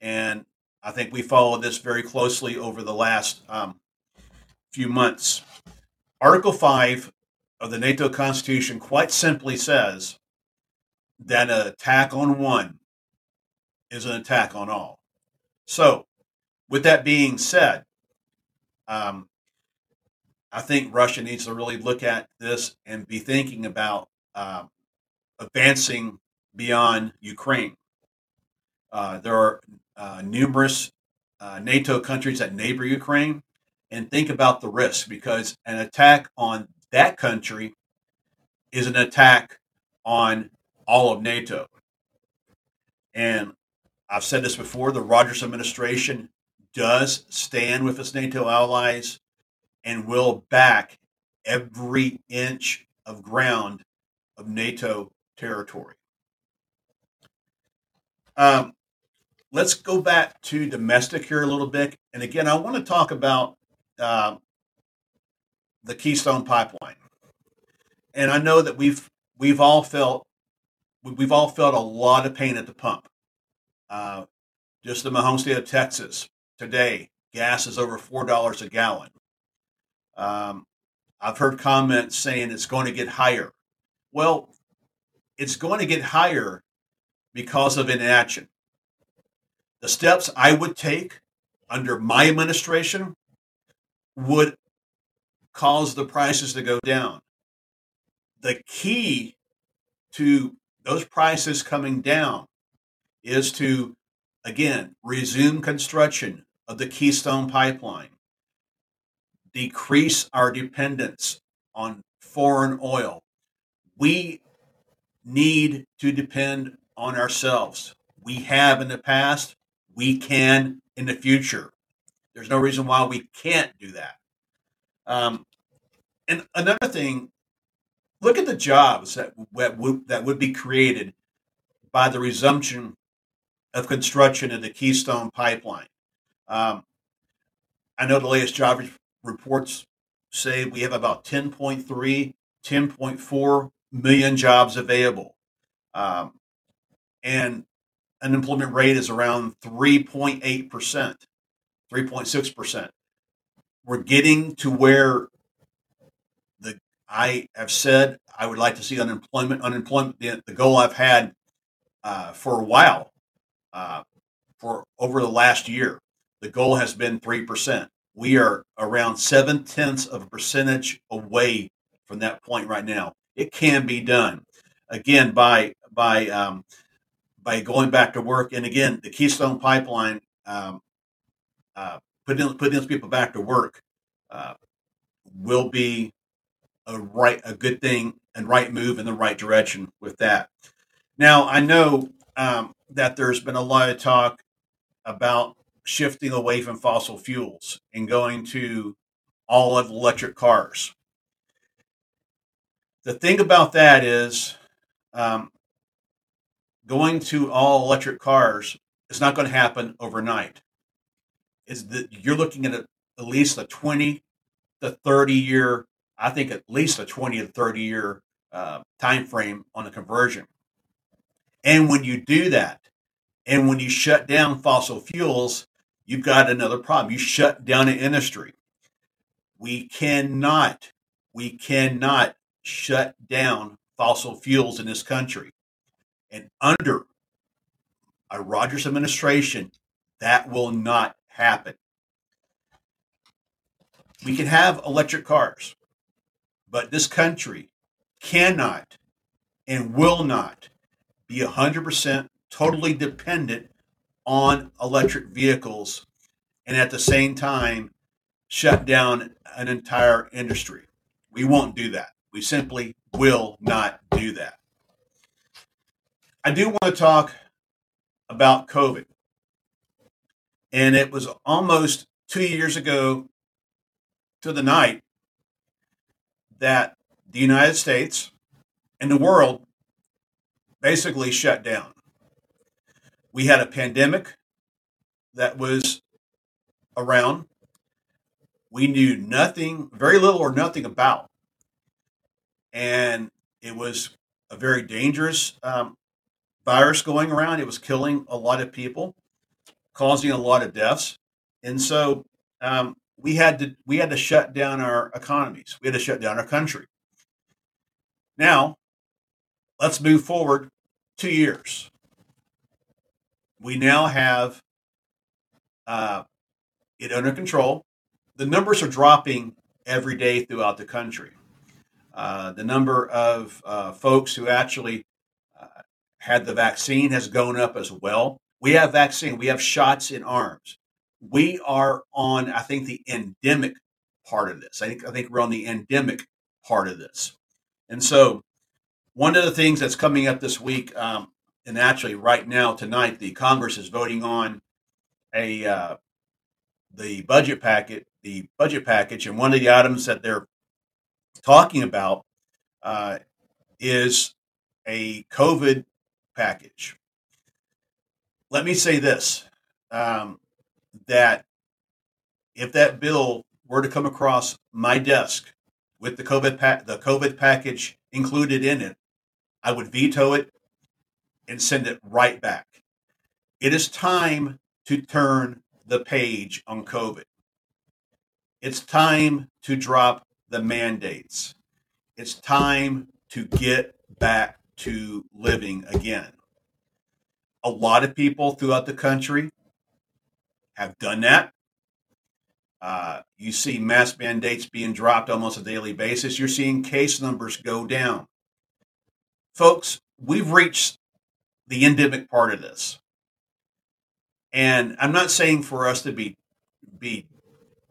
And 0.00 0.44
I 0.80 0.92
think 0.92 1.12
we 1.12 1.22
followed 1.22 1.62
this 1.62 1.78
very 1.78 2.04
closely 2.04 2.56
over 2.56 2.84
the 2.84 2.94
last 2.94 3.42
um, 3.48 3.80
few 4.78 4.88
months. 4.88 5.42
Article 6.20 6.52
5 6.52 7.10
of 7.58 7.72
the 7.72 7.80
NATO 7.80 8.08
Constitution 8.08 8.78
quite 8.78 9.10
simply 9.10 9.56
says 9.56 10.20
that 11.18 11.50
an 11.50 11.66
attack 11.66 12.14
on 12.14 12.38
one 12.38 12.78
is 13.90 14.06
an 14.06 14.12
attack 14.12 14.54
on 14.54 14.70
all. 14.70 15.00
So, 15.66 16.06
with 16.70 16.84
that 16.84 17.04
being 17.04 17.38
said, 17.38 17.86
um, 18.86 19.28
I 20.52 20.60
think 20.60 20.94
Russia 20.94 21.24
needs 21.24 21.46
to 21.46 21.54
really 21.54 21.76
look 21.76 22.04
at 22.04 22.28
this 22.38 22.76
and 22.86 23.04
be 23.04 23.18
thinking 23.18 23.66
about 23.66 24.08
uh, 24.36 24.66
advancing 25.40 26.20
beyond 26.54 27.14
Ukraine. 27.18 27.74
Uh, 28.92 29.18
there 29.18 29.34
are 29.34 29.60
uh, 29.96 30.22
numerous 30.24 30.92
uh, 31.40 31.58
NATO 31.58 31.98
countries 31.98 32.38
that 32.38 32.54
neighbor 32.54 32.84
Ukraine 32.84 33.42
and 33.90 34.10
think 34.10 34.28
about 34.28 34.60
the 34.60 34.68
risk 34.68 35.08
because 35.08 35.56
an 35.64 35.78
attack 35.78 36.30
on 36.36 36.68
that 36.90 37.16
country 37.16 37.74
is 38.72 38.86
an 38.86 38.96
attack 38.96 39.58
on 40.04 40.50
all 40.86 41.12
of 41.12 41.22
NATO. 41.22 41.66
And 43.14 43.52
I've 44.08 44.24
said 44.24 44.42
this 44.42 44.56
before 44.56 44.92
the 44.92 45.02
Rogers 45.02 45.42
administration 45.42 46.30
does 46.74 47.26
stand 47.28 47.84
with 47.84 47.98
its 47.98 48.14
NATO 48.14 48.48
allies 48.48 49.20
and 49.84 50.06
will 50.06 50.44
back 50.50 50.98
every 51.44 52.20
inch 52.28 52.86
of 53.06 53.22
ground 53.22 53.82
of 54.36 54.48
NATO 54.48 55.12
territory. 55.36 55.94
Um, 58.36 58.72
let's 59.50 59.74
go 59.74 60.00
back 60.00 60.40
to 60.42 60.68
domestic 60.68 61.24
here 61.24 61.42
a 61.42 61.46
little 61.46 61.66
bit. 61.66 61.96
And 62.14 62.22
again, 62.22 62.46
I 62.46 62.54
want 62.54 62.76
to 62.76 62.82
talk 62.82 63.10
about 63.10 63.57
uh, 63.98 64.36
the 65.84 65.94
Keystone 65.94 66.44
Pipeline, 66.44 66.96
and 68.14 68.30
I 68.30 68.38
know 68.38 68.62
that 68.62 68.76
we've 68.76 69.08
we've 69.38 69.60
all 69.60 69.82
felt 69.82 70.26
we've 71.02 71.32
all 71.32 71.48
felt 71.48 71.74
a 71.74 71.80
lot 71.80 72.26
of 72.26 72.34
pain 72.34 72.56
at 72.56 72.66
the 72.66 72.74
pump. 72.74 73.08
Uh, 73.88 74.24
just 74.84 75.06
in 75.06 75.12
my 75.12 75.22
home 75.22 75.38
state 75.38 75.56
of 75.56 75.64
Texas 75.64 76.28
today, 76.58 77.10
gas 77.32 77.66
is 77.66 77.78
over 77.78 77.98
four 77.98 78.24
dollars 78.24 78.62
a 78.62 78.68
gallon. 78.68 79.10
Um, 80.16 80.66
I've 81.20 81.38
heard 81.38 81.58
comments 81.58 82.16
saying 82.16 82.50
it's 82.50 82.66
going 82.66 82.86
to 82.86 82.92
get 82.92 83.08
higher. 83.08 83.52
Well, 84.12 84.50
it's 85.36 85.56
going 85.56 85.80
to 85.80 85.86
get 85.86 86.02
higher 86.02 86.62
because 87.32 87.76
of 87.76 87.88
inaction. 87.88 88.48
The 89.80 89.88
steps 89.88 90.30
I 90.36 90.54
would 90.54 90.76
take 90.76 91.20
under 91.70 91.98
my 91.98 92.28
administration 92.28 93.14
would 94.18 94.56
cause 95.52 95.94
the 95.94 96.04
prices 96.04 96.52
to 96.52 96.62
go 96.62 96.80
down. 96.84 97.20
The 98.40 98.60
key 98.66 99.36
to 100.12 100.56
those 100.84 101.04
prices 101.04 101.62
coming 101.62 102.00
down 102.00 102.46
is 103.22 103.52
to, 103.52 103.94
again, 104.44 104.96
resume 105.04 105.60
construction 105.60 106.44
of 106.66 106.78
the 106.78 106.88
Keystone 106.88 107.48
Pipeline, 107.48 108.10
decrease 109.52 110.28
our 110.32 110.50
dependence 110.50 111.40
on 111.74 112.02
foreign 112.20 112.80
oil. 112.82 113.20
We 113.96 114.40
need 115.24 115.84
to 116.00 116.10
depend 116.10 116.76
on 116.96 117.14
ourselves. 117.14 117.94
We 118.20 118.40
have 118.40 118.80
in 118.80 118.88
the 118.88 118.98
past, 118.98 119.54
we 119.94 120.18
can 120.18 120.80
in 120.96 121.06
the 121.06 121.14
future. 121.14 121.70
There's 122.38 122.50
no 122.50 122.58
reason 122.58 122.86
why 122.86 123.04
we 123.04 123.28
can't 123.34 123.76
do 123.80 123.90
that. 123.90 124.14
Um, 125.08 125.44
and 126.28 126.46
another 126.54 126.86
thing, 126.86 127.32
look 128.20 128.38
at 128.38 128.46
the 128.46 128.54
jobs 128.54 129.16
that, 129.16 129.32
would, 129.52 130.06
that 130.06 130.24
would 130.24 130.38
be 130.38 130.52
created 130.52 131.14
by 131.90 132.08
the 132.08 132.20
resumption 132.20 132.94
of 133.74 133.88
construction 133.88 134.52
of 134.52 134.62
the 134.62 134.70
Keystone 134.70 135.32
Pipeline. 135.32 135.88
Um, 136.46 136.84
I 137.98 138.06
know 138.06 138.20
the 138.20 138.28
latest 138.28 138.54
job 138.54 138.84
reports 139.24 139.84
say 140.30 140.64
we 140.64 140.82
have 140.82 140.92
about 140.92 141.24
10.3, 141.24 142.34
10.4 142.64 143.70
million 143.90 144.36
jobs 144.36 144.76
available. 144.76 145.34
Um, 145.92 146.38
and 147.24 147.64
unemployment 148.22 148.72
rate 148.72 148.96
is 148.96 149.10
around 149.10 149.58
3.8%, 149.58 151.16
3.6%. 151.92 152.88
We're 153.84 154.02
getting 154.02 154.54
to 154.56 154.70
where 154.70 155.28
the 156.60 156.78
I 157.08 157.48
have 157.54 157.70
said 157.70 158.18
I 158.38 158.46
would 158.46 158.58
like 158.58 158.76
to 158.76 158.82
see 158.82 159.00
unemployment, 159.00 159.62
unemployment, 159.62 160.18
the, 160.20 160.42
the 160.46 160.52
goal 160.52 160.76
I've 160.76 160.92
had 160.92 161.32
uh, 162.04 162.32
for 162.32 162.60
a 162.60 162.64
while, 162.64 163.12
uh, 163.72 164.02
for 164.58 164.84
over 164.98 165.20
the 165.20 165.28
last 165.28 165.68
year. 165.68 166.00
The 166.40 166.50
goal 166.50 166.76
has 166.76 166.94
been 166.94 167.18
3%. 167.18 167.88
We 168.14 168.36
are 168.36 168.64
around 168.78 169.16
seven 169.16 169.64
tenths 169.64 170.06
of 170.06 170.22
a 170.22 170.26
percentage 170.26 171.00
away 171.10 171.70
from 172.06 172.20
that 172.20 172.42
point 172.42 172.68
right 172.68 172.84
now. 172.84 173.14
It 173.36 173.52
can 173.52 173.86
be 173.86 174.00
done. 174.00 174.44
Again, 174.88 175.32
by 175.32 175.74
by 175.92 176.28
um, 176.28 176.64
by 177.42 177.60
going 177.60 177.90
back 177.90 178.12
to 178.14 178.20
work. 178.20 178.52
And 178.52 178.66
again, 178.66 179.00
the 179.02 179.10
Keystone 179.10 179.58
Pipeline 179.58 180.20
um, 180.46 180.80
uh, 181.78 181.98
putting 182.26 182.52
putting 182.54 182.74
those 182.74 182.86
people 182.86 183.08
back 183.08 183.32
to 183.32 183.40
work 183.40 183.80
uh, 184.30 184.54
will 185.32 185.70
be 185.70 186.12
a 186.88 186.98
right 186.98 187.40
a 187.44 187.54
good 187.54 187.80
thing 187.80 188.14
and 188.34 188.48
right 188.48 188.72
move 188.72 188.98
in 188.98 189.06
the 189.06 189.12
right 189.12 189.38
direction 189.38 189.92
with 190.00 190.16
that. 190.18 190.48
Now 191.16 191.46
I 191.48 191.60
know 191.60 192.08
um, 192.36 192.72
that 192.90 193.14
there's 193.14 193.38
been 193.40 193.54
a 193.54 193.60
lot 193.60 193.90
of 193.90 193.98
talk 193.98 194.42
about 195.04 195.56
shifting 195.84 196.32
away 196.32 196.62
from 196.62 196.78
fossil 196.78 197.16
fuels 197.16 197.80
and 197.94 198.08
going 198.08 198.44
to 198.46 198.96
all 199.48 199.78
of 199.78 199.88
electric 199.88 200.34
cars. 200.34 200.94
The 203.04 203.14
thing 203.14 203.38
about 203.38 203.72
that 203.72 204.04
is, 204.04 204.56
um, 205.14 205.50
going 206.86 207.20
to 207.20 207.50
all 207.52 207.84
electric 207.84 208.18
cars 208.18 208.76
is 209.08 209.20
not 209.20 209.34
going 209.34 209.46
to 209.46 209.54
happen 209.54 209.94
overnight. 210.00 210.60
Is 211.68 211.88
that 211.88 212.12
you're 212.12 212.36
looking 212.36 212.66
at 212.66 212.74
at 212.74 212.86
least 213.18 213.58
a 213.58 213.64
20 213.64 214.22
to 214.80 214.90
30 214.90 215.34
year, 215.34 215.86
I 216.16 216.30
think 216.30 216.50
at 216.50 216.64
least 216.68 216.98
a 216.98 217.04
20 217.04 217.38
to 217.38 217.46
30 217.46 217.80
year 217.80 218.22
uh, 218.52 218.80
time 218.98 219.26
frame 219.26 219.64
on 219.74 219.84
the 219.84 219.90
conversion. 219.90 220.46
And 221.64 221.88
when 221.88 222.04
you 222.04 222.20
do 222.20 222.50
that, 222.50 222.80
and 223.46 223.68
when 223.68 223.80
you 223.80 223.88
shut 223.88 224.26
down 224.26 224.58
fossil 224.58 225.00
fuels, 225.00 225.66
you've 226.04 226.24
got 226.24 226.50
another 226.50 226.78
problem. 226.78 227.12
You 227.12 227.18
shut 227.18 227.64
down 227.64 227.88
an 227.88 227.98
industry. 227.98 228.54
We 229.58 229.88
cannot, 229.88 230.92
we 231.32 231.50
cannot 231.50 232.36
shut 232.62 233.14
down 233.26 233.78
fossil 233.96 234.36
fuels 234.36 234.78
in 234.78 234.86
this 234.86 235.02
country. 235.02 235.50
And 236.30 236.50
under 236.60 237.06
a 238.30 238.42
Rogers 238.42 238.86
administration, 238.86 239.72
that 240.20 240.50
will 240.50 240.70
not 240.70 241.16
happen. 241.38 241.74
We 244.26 244.36
can 244.36 244.46
have 244.46 244.82
electric 244.84 245.24
cars, 245.24 245.76
but 246.68 246.90
this 246.90 247.06
country 247.06 247.70
cannot 248.20 248.98
and 249.66 249.94
will 249.94 250.24
not 250.24 250.68
be 251.26 251.40
100% 251.40 252.28
totally 252.50 252.94
dependent 252.94 253.70
on 254.26 254.72
electric 254.82 255.26
vehicles 255.26 256.06
and 256.66 256.76
at 256.76 256.90
the 256.90 256.98
same 256.98 257.34
time 257.34 257.92
shut 258.48 258.84
down 258.84 259.34
an 259.56 259.68
entire 259.68 260.28
industry. 260.32 260.82
We 261.30 261.44
won't 261.44 261.76
do 261.76 261.90
that. 261.92 262.10
We 262.32 262.42
simply 262.42 262.96
will 263.14 263.56
not 263.60 264.00
do 264.10 264.32
that. 264.32 264.54
I 266.44 266.50
do 266.50 266.70
want 266.70 266.84
to 266.84 266.92
talk 266.92 267.34
about 268.28 268.68
COVID. 268.68 269.04
And 270.72 270.94
it 270.94 271.10
was 271.10 271.28
almost 271.44 272.06
two 272.28 272.42
years 272.42 272.76
ago 272.76 273.26
to 274.42 274.52
the 274.52 274.62
night 274.62 275.02
that 276.58 276.94
the 277.30 277.38
United 277.38 277.74
States 277.74 278.32
and 279.00 279.10
the 279.10 279.16
world 279.16 279.66
basically 280.80 281.30
shut 281.30 281.62
down. 281.62 281.92
We 283.32 283.46
had 283.46 283.60
a 283.60 283.66
pandemic 283.66 284.36
that 285.34 285.56
was 285.58 286.02
around. 286.96 287.46
We 288.70 288.86
knew 288.86 289.16
nothing, 289.16 289.90
very 289.92 290.18
little 290.18 290.40
or 290.40 290.52
nothing 290.52 290.84
about. 290.84 291.30
And 292.72 293.30
it 293.62 293.76
was 293.76 294.10
a 294.50 294.56
very 294.56 294.82
dangerous 294.82 295.54
um, 295.62 295.96
virus 296.64 297.02
going 297.02 297.30
around. 297.30 297.60
It 297.60 297.66
was 297.66 297.78
killing 297.78 298.26
a 298.28 298.36
lot 298.36 298.60
of 298.60 298.72
people, 298.72 299.14
causing 299.98 300.30
a 300.30 300.38
lot 300.38 300.62
of 300.62 300.72
deaths, 300.72 301.18
and 301.64 301.82
so 301.82 302.24
um, 302.60 302.94
we 303.18 303.34
had 303.34 303.58
to 303.58 303.74
we 303.84 303.96
had 303.96 304.10
to 304.10 304.16
shut 304.16 304.54
down 304.54 304.80
our 304.80 305.10
economies. 305.12 305.76
We 305.82 305.88
had 305.88 305.94
to 305.94 305.98
shut 305.98 306.20
down 306.20 306.38
our 306.38 306.46
country. 306.46 306.86
Now, 308.36 308.76
let's 309.80 310.00
move 310.00 310.22
forward 310.22 310.68
two 311.16 311.30
years. 311.30 311.90
We 313.60 313.76
now 313.76 314.06
have 314.06 314.60
uh, 315.88 316.22
it 317.00 317.12
under 317.12 317.32
control. 317.32 317.82
The 318.36 318.46
numbers 318.46 318.84
are 318.84 318.88
dropping 318.88 319.56
every 319.84 320.16
day 320.16 320.44
throughout 320.44 320.76
the 320.76 320.84
country. 320.84 321.32
Uh, 322.14 322.52
the 322.52 322.62
number 322.62 323.08
of 323.08 323.60
uh, 323.64 323.92
folks 323.92 324.36
who 324.36 324.46
actually 324.46 325.02
had 326.18 326.44
the 326.44 326.54
vaccine 326.54 327.10
has 327.10 327.28
gone 327.28 327.58
up 327.58 327.76
as 327.76 327.90
well. 327.90 328.38
We 328.60 328.72
have 328.72 328.92
vaccine, 328.92 329.38
we 329.38 329.46
have 329.46 329.62
shots 329.62 330.10
in 330.10 330.24
arms. 330.24 330.78
We 331.20 331.60
are 331.66 332.02
on, 332.12 332.50
I 332.50 332.60
think, 332.60 332.86
the 332.86 333.02
endemic 333.08 333.74
part 334.26 334.50
of 334.50 334.60
this. 334.60 334.82
I 334.82 334.88
think 334.88 335.06
I 335.06 335.10
think 335.10 335.30
we're 335.30 335.40
on 335.40 335.50
the 335.50 335.66
endemic 335.66 336.26
part 336.66 336.88
of 336.88 336.98
this. 336.98 337.36
And 337.88 338.02
so 338.02 338.42
one 339.14 339.36
of 339.36 339.44
the 339.44 339.50
things 339.50 339.80
that's 339.80 339.96
coming 339.96 340.26
up 340.28 340.40
this 340.40 340.60
week, 340.60 340.96
um, 340.96 341.32
and 341.66 341.78
actually 341.78 342.14
right 342.14 342.46
now 342.46 342.74
tonight, 342.74 343.18
the 343.18 343.32
Congress 343.32 343.78
is 343.78 343.88
voting 343.88 344.22
on 344.22 344.60
a 345.34 345.66
uh, 345.66 345.96
the 346.94 347.22
budget 347.22 347.60
packet, 347.60 348.06
the 348.22 348.48
budget 348.58 348.84
package, 348.84 349.26
and 349.26 349.38
one 349.38 349.54
of 349.54 349.60
the 349.60 349.70
items 349.70 350.06
that 350.06 350.22
they're 350.22 350.46
talking 351.42 351.82
about 351.82 352.24
uh, 352.82 353.18
is 353.80 354.34
a 354.86 355.22
COVID 355.24 355.84
package. 356.36 356.97
Let 358.50 358.64
me 358.64 358.74
say 358.74 358.98
this 358.98 359.44
um, 359.90 360.40
that 361.06 361.44
if 362.54 362.72
that 362.72 363.00
bill 363.00 363.44
were 363.66 363.82
to 363.82 363.88
come 363.88 364.06
across 364.06 364.58
my 364.72 364.98
desk 364.98 365.52
with 366.00 366.16
the 366.16 366.24
COVID, 366.24 366.58
pa- 366.58 366.82
the 366.86 366.98
COVID 366.98 367.36
package 367.36 367.98
included 368.12 368.64
in 368.64 368.80
it, 368.80 368.96
I 369.62 369.72
would 369.72 369.92
veto 369.92 370.32
it 370.32 370.50
and 371.46 371.60
send 371.60 371.86
it 371.86 371.98
right 372.02 372.40
back. 372.40 372.66
It 373.60 373.74
is 373.74 373.88
time 373.88 374.58
to 374.86 375.02
turn 375.02 375.62
the 375.86 376.00
page 376.00 376.62
on 376.66 376.84
COVID. 376.84 377.24
It's 378.62 378.80
time 378.80 379.50
to 379.62 379.76
drop 379.76 380.26
the 380.48 380.62
mandates. 380.62 381.54
It's 382.16 382.34
time 382.34 383.08
to 383.30 383.44
get 383.44 383.94
back 384.18 384.58
to 384.78 385.24
living 385.34 385.84
again. 385.88 386.32
A 387.64 387.70
lot 387.70 388.04
of 388.04 388.14
people 388.14 388.52
throughout 388.52 388.86
the 388.86 388.94
country 388.94 389.50
have 390.74 390.96
done 390.98 391.20
that. 391.22 391.52
Uh, 392.80 393.22
you 393.36 393.50
see 393.50 393.78
mass 393.78 394.16
mandates 394.16 394.66
being 394.66 394.92
dropped 394.92 395.28
almost 395.28 395.58
a 395.58 395.62
daily 395.62 395.92
basis. 395.92 396.38
You're 396.38 396.46
seeing 396.48 396.82
case 396.82 397.20
numbers 397.20 397.56
go 397.56 397.84
down. 397.86 398.26
Folks, 399.52 400.00
we've 400.24 400.52
reached 400.52 400.98
the 401.66 401.84
endemic 401.84 402.30
part 402.30 402.54
of 402.54 402.62
this. 402.62 403.00
And 404.52 404.96
I'm 405.00 405.12
not 405.12 405.30
saying 405.30 405.64
for 405.64 405.88
us 405.88 406.02
to 406.02 406.12
be 406.12 406.36
be 406.98 407.26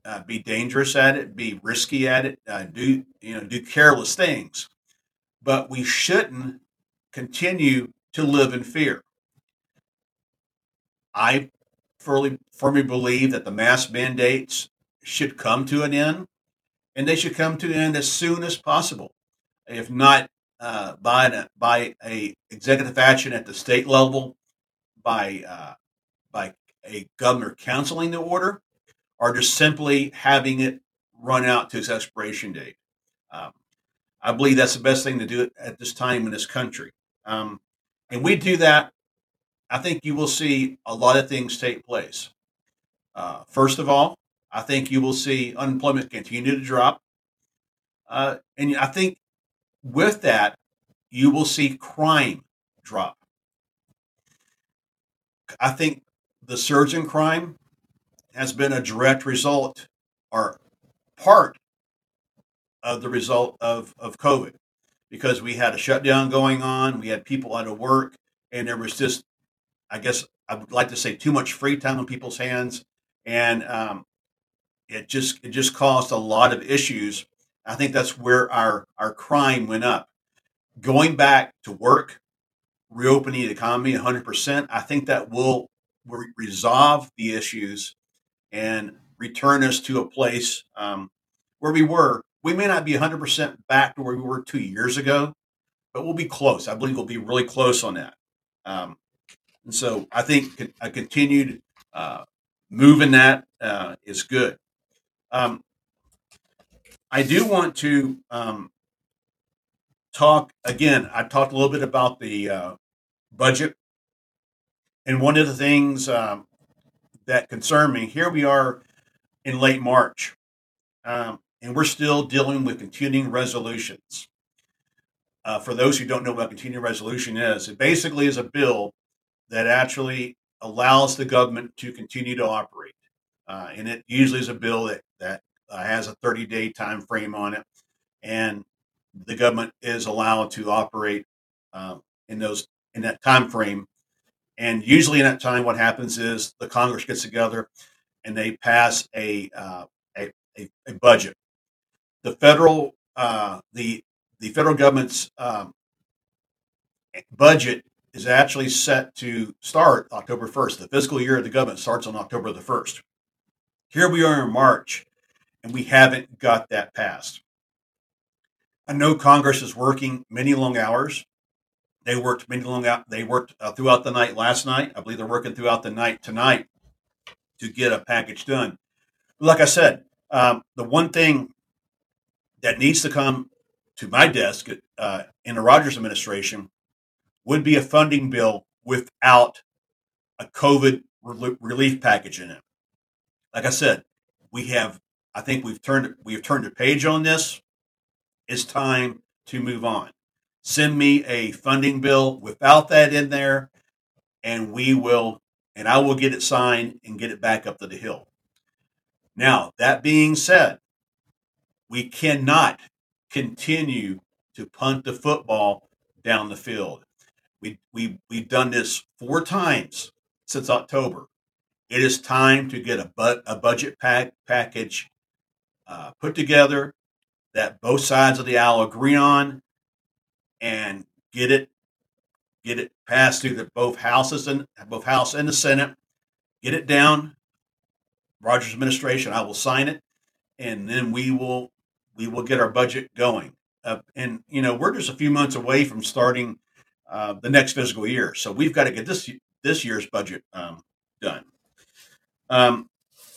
uh, 0.06 0.24
be 0.24 0.40
dangerous 0.40 0.96
at 0.96 1.18
it, 1.18 1.36
be 1.36 1.60
risky 1.62 2.08
at 2.08 2.26
it, 2.26 2.40
uh, 2.48 2.64
do 2.64 3.06
you 3.22 3.34
know 3.36 3.44
do 3.44 3.62
careless 3.62 4.16
things, 4.16 4.70
but 5.44 5.70
we 5.70 5.84
shouldn't 5.84 6.62
continue 7.12 7.92
to 8.14 8.24
live 8.24 8.54
in 8.54 8.64
fear. 8.64 9.04
I 11.18 11.50
firmly 11.98 12.38
firmly 12.52 12.84
believe 12.84 13.32
that 13.32 13.44
the 13.44 13.52
mask 13.52 13.92
mandates 13.92 14.70
should 15.04 15.38
come 15.38 15.66
to 15.66 15.84
an 15.84 15.94
end, 15.94 16.28
and 16.96 17.08
they 17.08 17.16
should 17.16 17.36
come 17.36 17.58
to 17.58 17.68
an 17.68 17.74
end 17.74 17.98
as 17.98 18.12
soon 18.12 18.44
as 18.44 18.58
possible. 18.58 19.12
If 19.68 19.90
not 19.90 20.30
uh, 20.60 20.96
by 21.02 21.26
a, 21.28 21.48
by 21.58 21.96
a 22.06 22.36
executive 22.52 22.98
action 22.98 23.34
at 23.34 23.46
the 23.46 23.54
state 23.54 23.88
level, 23.88 24.38
by 25.02 25.44
uh, 25.48 25.74
by 26.32 26.54
a 26.86 27.08
governor 27.18 27.52
canceling 27.52 28.12
the 28.12 28.18
order, 28.18 28.62
or 29.20 29.34
just 29.34 29.56
simply 29.56 30.12
having 30.14 30.60
it 30.60 30.82
run 31.20 31.46
out 31.46 31.70
to 31.72 31.80
its 31.80 31.90
expiration 31.90 32.54
date. 32.54 32.76
Um, 33.32 33.54
I 34.22 34.32
believe 34.34 34.58
that's 34.58 34.76
the 34.76 34.84
best 34.84 35.04
thing 35.04 35.20
to 35.20 35.26
do 35.26 35.50
at 35.60 35.80
this 35.80 35.94
time 35.94 36.26
in 36.26 36.32
this 36.32 36.46
country. 36.46 36.92
Um, 37.26 37.60
and 38.10 38.24
we 38.24 38.36
do 38.36 38.58
that, 38.58 38.94
I 39.70 39.80
think 39.80 40.02
you 40.04 40.16
will 40.16 40.28
see 40.28 40.78
a 40.86 40.96
lot 40.96 41.18
of 41.18 41.28
things 41.28 41.58
take 41.58 41.86
place. 41.86 42.30
Uh, 43.16 43.44
first 43.50 43.80
of 43.80 43.90
all, 43.90 44.18
I 44.52 44.62
think 44.62 44.92
you 44.92 45.02
will 45.02 45.14
see 45.14 45.56
unemployment 45.56 46.10
continue 46.10 46.56
to 46.56 46.62
drop. 46.62 47.02
Uh, 48.10 48.38
and 48.58 48.78
I 48.78 48.86
think 48.86 49.18
with 49.84 50.22
that, 50.22 50.56
you 51.10 51.32
will 51.32 51.46
see 51.46 51.78
crime 51.78 52.44
drop. 52.84 53.18
I 55.60 55.72
think 55.72 56.04
the 56.46 56.58
surge 56.58 56.94
in 56.94 57.06
crime 57.06 57.56
has 58.34 58.54
been 58.54 58.72
a 58.72 58.82
direct 58.82 59.26
result 59.26 59.88
or 60.32 60.60
part 61.18 61.58
of 62.84 63.02
the 63.02 63.10
result 63.10 63.58
of, 63.60 63.94
of 63.98 64.18
COVID 64.18 64.54
because 65.10 65.42
we 65.42 65.56
had 65.56 65.74
a 65.74 65.78
shutdown 65.78 66.30
going 66.30 66.62
on, 66.62 67.00
we 67.00 67.08
had 67.08 67.26
people 67.26 67.56
out 67.56 67.68
of 67.68 67.80
work, 67.80 68.16
and 68.52 68.68
there 68.68 68.78
was 68.78 68.98
just, 68.98 69.24
I 69.90 70.00
guess 70.00 70.26
I 70.48 70.56
would 70.56 70.72
like 70.72 70.90
to 70.90 70.96
say, 70.96 71.16
too 71.16 71.32
much 71.32 71.54
free 71.54 71.78
time 71.78 72.00
on 72.00 72.06
people's 72.06 72.38
hands, 72.38 72.84
and 73.26 73.64
um, 73.64 74.06
it 74.90 75.08
just 75.08 75.44
it 75.44 75.50
just 75.50 75.74
caused 75.74 76.12
a 76.12 76.18
lot 76.18 76.54
of 76.54 76.70
issues. 76.70 77.26
I 77.66 77.76
think 77.76 77.94
that's 77.94 78.18
where 78.18 78.52
our 78.52 78.86
our 78.98 79.14
crime 79.14 79.68
went 79.68 79.84
up. 79.84 80.08
Going 80.80 81.16
back 81.16 81.54
to 81.64 81.72
work, 81.72 82.20
reopening 82.90 83.42
the 83.42 83.52
economy 83.52 83.94
100%, 83.94 84.68
I 84.70 84.80
think 84.80 85.08
that 85.08 85.30
will 85.30 85.68
resolve 86.38 87.10
the 87.18 87.34
issues 87.34 87.96
and 88.52 88.94
return 89.18 89.64
us 89.64 89.80
to 89.82 90.00
a 90.00 90.10
place 90.10 90.64
um, 90.76 91.10
where 91.60 91.74
we 91.74 91.82
were. 91.82 92.22
We 92.44 92.54
may 92.54 92.68
not 92.68 92.86
be 92.86 92.94
100% 92.94 93.58
back 93.68 93.96
to 93.96 94.04
where 94.04 94.16
we 94.16 94.22
were 94.22 94.44
two 94.44 94.60
years 94.60 94.98
ago, 94.98 95.34
but 95.94 96.06
we'll 96.06 96.14
be 96.14 96.26
close. 96.26 96.68
I 96.68 96.76
believe 96.76 96.96
we'll 96.96 97.06
be 97.06 97.18
really 97.18 97.44
close 97.44 97.84
on 97.84 97.96
that. 97.96 98.14
Um, 98.66 98.98
and 99.68 99.76
so 99.76 100.08
I 100.14 100.22
think 100.22 100.74
a 100.80 100.90
continued 100.90 101.62
uh, 101.94 102.24
move 102.70 103.02
in 103.02 103.12
that 103.12 103.44
uh, 103.60 103.98
is 104.06 104.24
good. 104.24 104.58
Um, 105.30 105.62
I 107.12 107.22
do 107.24 107.46
want 107.46 107.76
to 107.78 108.18
um, 108.32 108.72
talk 110.14 110.54
again. 110.64 111.10
I 111.14 111.24
talked 111.24 111.52
a 111.52 111.56
little 111.56 111.72
bit 111.72 111.84
about 111.84 112.22
the 112.22 112.50
uh, 112.50 112.76
budget, 113.30 113.76
and 115.06 115.20
one 115.20 115.36
of 115.36 115.48
the 115.48 115.54
things 115.54 116.08
um, 116.08 116.48
that 117.26 117.50
concern 117.50 117.92
me 117.92 118.06
here 118.06 118.30
we 118.30 118.46
are 118.46 118.82
in 119.44 119.60
late 119.60 119.82
March, 119.82 120.38
um, 121.04 121.42
and 121.62 121.76
we're 121.76 121.84
still 121.84 122.24
dealing 122.24 122.64
with 122.64 122.80
continuing 122.80 123.32
resolutions. 123.32 124.30
Uh, 125.44 125.60
for 125.60 125.74
those 125.74 126.00
who 126.00 126.06
don't 126.06 126.24
know 126.24 126.32
what 126.32 126.46
a 126.46 126.48
continuing 126.48 126.84
resolution 126.84 127.36
is, 127.36 127.68
it 127.68 127.78
basically 127.78 128.28
is 128.28 128.38
a 128.38 128.46
bill 128.46 128.94
that 129.50 129.68
actually 129.68 130.36
allows 130.62 131.16
the 131.16 131.26
government 131.26 131.76
to 131.78 131.92
continue 131.92 132.36
to 132.36 132.46
operate. 132.46 132.94
Uh, 133.48 133.70
and 133.76 133.88
it 133.88 134.04
usually 134.08 134.40
is 134.40 134.50
a 134.50 134.54
bill 134.54 134.86
that, 134.86 135.02
that 135.20 135.42
uh, 135.70 135.84
has 135.84 136.08
a 136.08 136.16
30 136.22 136.46
day 136.46 136.70
time 136.70 137.02
frame 137.02 137.36
on 137.36 137.54
it. 137.54 137.64
And 138.24 138.64
the 139.26 139.36
government 139.36 139.74
is 139.82 140.06
allowed 140.06 140.52
to 140.52 140.70
operate 140.70 141.26
uh, 141.74 141.98
in 142.28 142.40
those 142.40 142.68
in 142.94 143.02
that 143.04 143.22
time 143.22 143.50
frame. 143.50 143.86
And 144.58 144.86
usually 144.86 145.20
in 145.20 145.26
that 145.26 145.42
time, 145.42 145.64
what 145.64 145.78
happens 145.78 146.18
is 146.18 146.54
the 146.60 146.68
Congress 146.68 147.06
gets 147.06 147.22
together 147.22 147.70
and 148.26 148.36
they 148.36 148.58
pass 148.58 149.08
a 149.16 149.50
uh, 149.56 149.86
a, 150.18 150.32
a, 150.58 150.70
a, 150.88 150.94
budget. 150.96 151.36
The 152.24 152.34
federal 152.34 152.96
uh, 153.16 153.60
the 153.74 154.04
the 154.40 154.50
federal 154.50 154.76
government's 154.76 155.32
um, 155.38 155.74
budget 157.36 157.84
is 158.18 158.26
actually 158.26 158.68
set 158.68 159.14
to 159.14 159.54
start 159.60 160.08
October 160.12 160.48
1st. 160.48 160.80
The 160.80 160.88
fiscal 160.88 161.22
year 161.22 161.38
of 161.38 161.44
the 161.44 161.52
government 161.52 161.78
starts 161.78 162.08
on 162.08 162.16
October 162.16 162.52
the 162.52 162.62
1st. 162.62 163.04
Here 163.90 164.10
we 164.10 164.24
are 164.24 164.44
in 164.44 164.52
March, 164.52 165.06
and 165.64 165.72
we 165.72 165.84
haven't 165.84 166.40
got 166.40 166.70
that 166.70 166.96
passed. 166.96 167.44
I 168.88 168.94
know 168.94 169.14
Congress 169.14 169.62
is 169.62 169.76
working 169.76 170.26
many 170.32 170.56
long 170.56 170.78
hours. 170.78 171.28
They 172.06 172.16
worked 172.16 172.50
many 172.50 172.64
long 172.64 172.88
out. 172.88 173.08
They 173.08 173.24
worked 173.24 173.54
uh, 173.60 173.74
throughout 173.74 174.04
the 174.04 174.10
night 174.10 174.36
last 174.36 174.66
night. 174.66 174.94
I 174.96 175.02
believe 175.02 175.20
they're 175.20 175.28
working 175.28 175.54
throughout 175.54 175.84
the 175.84 175.92
night 175.92 176.24
tonight 176.24 176.66
to 177.60 177.70
get 177.70 177.94
a 177.94 178.00
package 178.00 178.46
done. 178.46 178.80
Like 179.40 179.62
I 179.62 179.66
said, 179.66 180.06
um, 180.32 180.64
the 180.76 180.84
one 180.84 181.10
thing 181.10 181.50
that 182.62 182.80
needs 182.80 183.04
to 183.04 183.10
come 183.10 183.52
to 183.98 184.08
my 184.08 184.28
desk 184.28 184.70
uh, 184.98 185.24
in 185.46 185.54
the 185.54 185.62
Rogers 185.62 185.98
administration 185.98 186.72
would 187.48 187.64
be 187.64 187.78
a 187.78 187.82
funding 187.82 188.30
bill 188.30 188.68
without 188.84 189.64
a 190.38 190.46
COVID 190.46 191.02
relief 191.24 192.02
package 192.02 192.42
in 192.42 192.52
it. 192.52 192.62
Like 193.56 193.66
I 193.66 193.70
said, 193.70 194.04
we 194.52 194.68
have. 194.68 195.00
I 195.34 195.42
think 195.42 195.64
we've 195.64 195.82
turned 195.82 196.16
we've 196.24 196.42
turned 196.42 196.66
a 196.66 196.72
page 196.72 197.06
on 197.06 197.24
this. 197.24 197.62
It's 198.48 198.66
time 198.66 199.24
to 199.48 199.62
move 199.62 199.86
on. 199.86 200.12
Send 200.62 200.98
me 200.98 201.24
a 201.24 201.52
funding 201.52 202.02
bill 202.02 202.38
without 202.38 202.90
that 202.90 203.14
in 203.14 203.30
there, 203.30 203.70
and 204.44 204.74
we 204.74 204.94
will, 204.94 205.42
and 205.76 205.88
I 205.88 206.00
will 206.00 206.16
get 206.16 206.34
it 206.34 206.44
signed 206.44 207.00
and 207.06 207.18
get 207.18 207.32
it 207.32 207.40
back 207.40 207.66
up 207.66 207.78
to 207.78 207.88
the 207.88 207.96
hill. 207.96 208.28
Now, 209.38 209.72
that 209.78 210.04
being 210.04 210.36
said, 210.36 210.80
we 211.90 212.10
cannot 212.10 212.82
continue 213.32 214.20
to 214.56 214.66
punt 214.66 215.06
the 215.06 215.14
football 215.14 215.90
down 216.24 216.50
the 216.50 216.58
field. 216.58 217.07
We, 217.62 217.80
we, 217.94 218.20
we've 218.30 218.48
done 218.48 218.72
this 218.72 219.04
four 219.18 219.42
times 219.44 220.12
since 220.46 220.70
October. 220.70 221.28
It 221.90 222.02
is 222.02 222.22
time 222.22 222.70
to 222.70 222.82
get 222.82 223.00
a, 223.00 223.12
bu- 223.16 223.42
a 223.46 223.56
budget 223.56 224.00
pack- 224.00 224.34
package 224.48 225.10
uh, 225.88 226.12
put 226.20 226.36
together 226.36 226.94
that 227.54 227.82
both 227.82 228.02
sides 228.02 228.40
of 228.40 228.46
the 228.46 228.58
aisle 228.58 228.82
agree 228.82 229.16
on 229.16 229.62
and 230.62 231.06
get 231.32 231.52
it 231.52 231.70
get 232.64 232.80
it 232.80 232.92
passed 233.08 233.42
through 233.42 233.56
the 233.56 233.70
both 233.74 233.96
houses 233.98 234.48
and 234.48 234.68
both 234.90 235.06
house 235.06 235.34
and 235.34 235.48
the 235.48 235.54
senate. 235.54 235.96
Get 236.62 236.74
it 236.74 236.86
down. 236.86 237.36
Rogers 238.42 238.74
administration 238.74 239.34
i 239.34 239.42
will 239.42 239.56
sign 239.56 239.88
it 239.88 240.02
and 240.60 240.88
then 240.90 241.12
we 241.12 241.32
will 241.32 241.72
we 242.16 242.28
will 242.28 242.44
get 242.44 242.60
our 242.60 242.70
budget 242.70 243.10
going. 243.16 243.54
Uh, 243.84 244.00
and 244.16 244.44
you 244.50 244.62
know 244.62 244.76
we're 244.76 244.94
just 244.94 245.10
a 245.10 245.16
few 245.16 245.32
months 245.32 245.56
away 245.56 245.86
from 245.86 246.04
starting 246.04 246.60
uh, 247.10 247.34
the 247.34 247.50
next 247.50 247.74
fiscal 247.74 248.06
year. 248.06 248.34
So 248.36 248.52
we've 248.52 248.74
got 248.74 248.86
to 248.86 248.92
get 248.92 249.06
this 249.06 249.30
this 249.64 249.84
year's 249.86 250.06
budget 250.08 250.44
um, 250.54 250.82
done. 251.22 251.44
Um, 252.50 252.90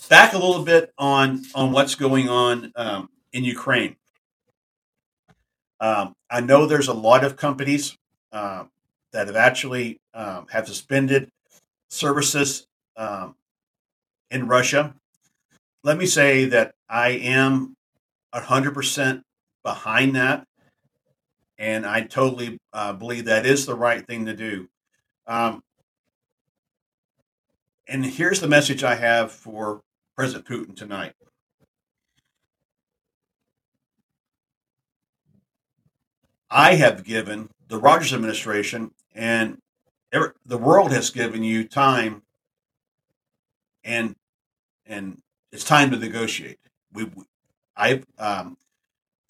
back 0.09 0.33
a 0.33 0.38
little 0.38 0.64
bit 0.64 0.92
on 0.98 1.42
on 1.54 1.72
what's 1.72 1.94
going 1.94 2.28
on 2.28 2.72
um, 2.76 3.09
in 3.33 3.44
ukraine. 3.44 3.96
Um, 5.80 6.14
I 6.30 6.40
know 6.40 6.66
there's 6.66 6.88
a 6.88 6.94
lot 6.94 7.24
of 7.24 7.37
companies 7.37 7.96
uh, 8.33 8.64
that 9.12 9.26
have 9.26 9.37
actually 9.37 9.98
um, 10.14 10.46
have 10.50 10.66
suspended 10.66 11.30
services 11.88 12.66
in 14.30 14.46
Russia. 14.46 14.94
Let 15.83 15.96
me 15.96 16.06
say 16.06 16.44
that 16.46 16.74
I 16.88 17.11
am 17.11 17.74
100% 18.35 19.22
behind 19.62 20.16
that, 20.16 20.44
and 21.60 21.84
I 21.84 22.00
totally 22.00 22.58
uh, 22.72 22.94
believe 22.94 23.26
that 23.26 23.44
is 23.44 23.66
the 23.66 23.74
right 23.74 24.04
thing 24.04 24.24
to 24.24 24.34
do. 24.34 24.68
Um, 25.26 25.62
and 27.86 28.04
here's 28.04 28.40
the 28.40 28.48
message 28.48 28.82
I 28.82 28.94
have 28.94 29.30
for 29.30 29.82
President 30.16 30.46
Putin 30.46 30.74
tonight. 30.74 31.12
I 36.50 36.76
have 36.76 37.04
given 37.04 37.50
the 37.68 37.78
Rogers 37.78 38.14
administration 38.14 38.92
and 39.14 39.58
the 40.10 40.58
world 40.58 40.92
has 40.92 41.10
given 41.10 41.44
you 41.44 41.68
time 41.68 42.22
and 43.84 44.16
and 44.86 45.20
it's 45.52 45.62
time 45.62 45.90
to 45.90 45.96
negotiate. 45.96 46.58
We, 46.92 47.06
I've 47.76 48.04
um, 48.18 48.56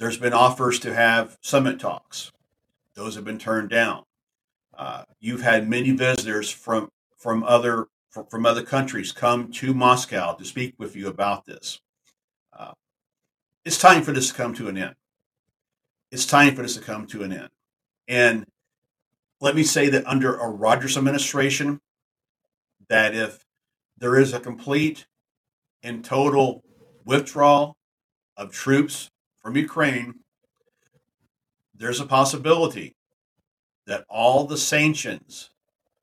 there's 0.01 0.17
been 0.17 0.33
offers 0.33 0.79
to 0.81 0.95
have 0.95 1.37
summit 1.43 1.79
talks; 1.79 2.33
those 2.95 3.15
have 3.15 3.25
been 3.25 3.39
turned 3.39 3.69
down. 3.69 4.05
Uh, 4.77 5.05
you've 5.21 5.43
had 5.43 5.69
many 5.69 5.91
visitors 5.93 6.51
from 6.51 6.89
from 7.19 7.45
other 7.45 7.87
from 8.29 8.47
other 8.47 8.63
countries 8.63 9.13
come 9.13 9.53
to 9.53 9.75
Moscow 9.75 10.35
to 10.35 10.45
speak 10.45 10.75
with 10.79 10.97
you 10.97 11.07
about 11.07 11.45
this. 11.45 11.81
Uh, 12.53 12.73
it's 13.65 13.79
time 13.79 14.03
for 14.03 14.13
this 14.13 14.29
to 14.29 14.35
come 14.35 14.55
to 14.55 14.69
an 14.69 14.79
end. 14.79 14.95
It's 16.11 16.27
time 16.27 16.57
for 16.57 16.63
this 16.63 16.75
to 16.75 16.81
come 16.81 17.07
to 17.09 17.23
an 17.23 17.33
end. 17.33 17.51
And 18.09 18.47
let 19.41 19.55
me 19.55 19.63
say 19.63 19.91
that 19.91 20.07
under 20.07 20.35
a 20.35 20.49
Rogers 20.49 20.97
administration, 20.97 21.79
that 22.89 23.15
if 23.15 23.45
there 23.99 24.17
is 24.19 24.33
a 24.33 24.41
complete 24.41 25.07
and 25.83 26.03
total 26.03 26.65
withdrawal 27.05 27.77
of 28.37 28.51
troops 28.51 29.11
from 29.43 29.57
Ukraine, 29.57 30.21
there's 31.75 32.01
a 32.01 32.07
possibility 32.07 32.95
that 33.87 34.05
all 34.09 34.45
the 34.45 34.59
sanctions 34.59 35.51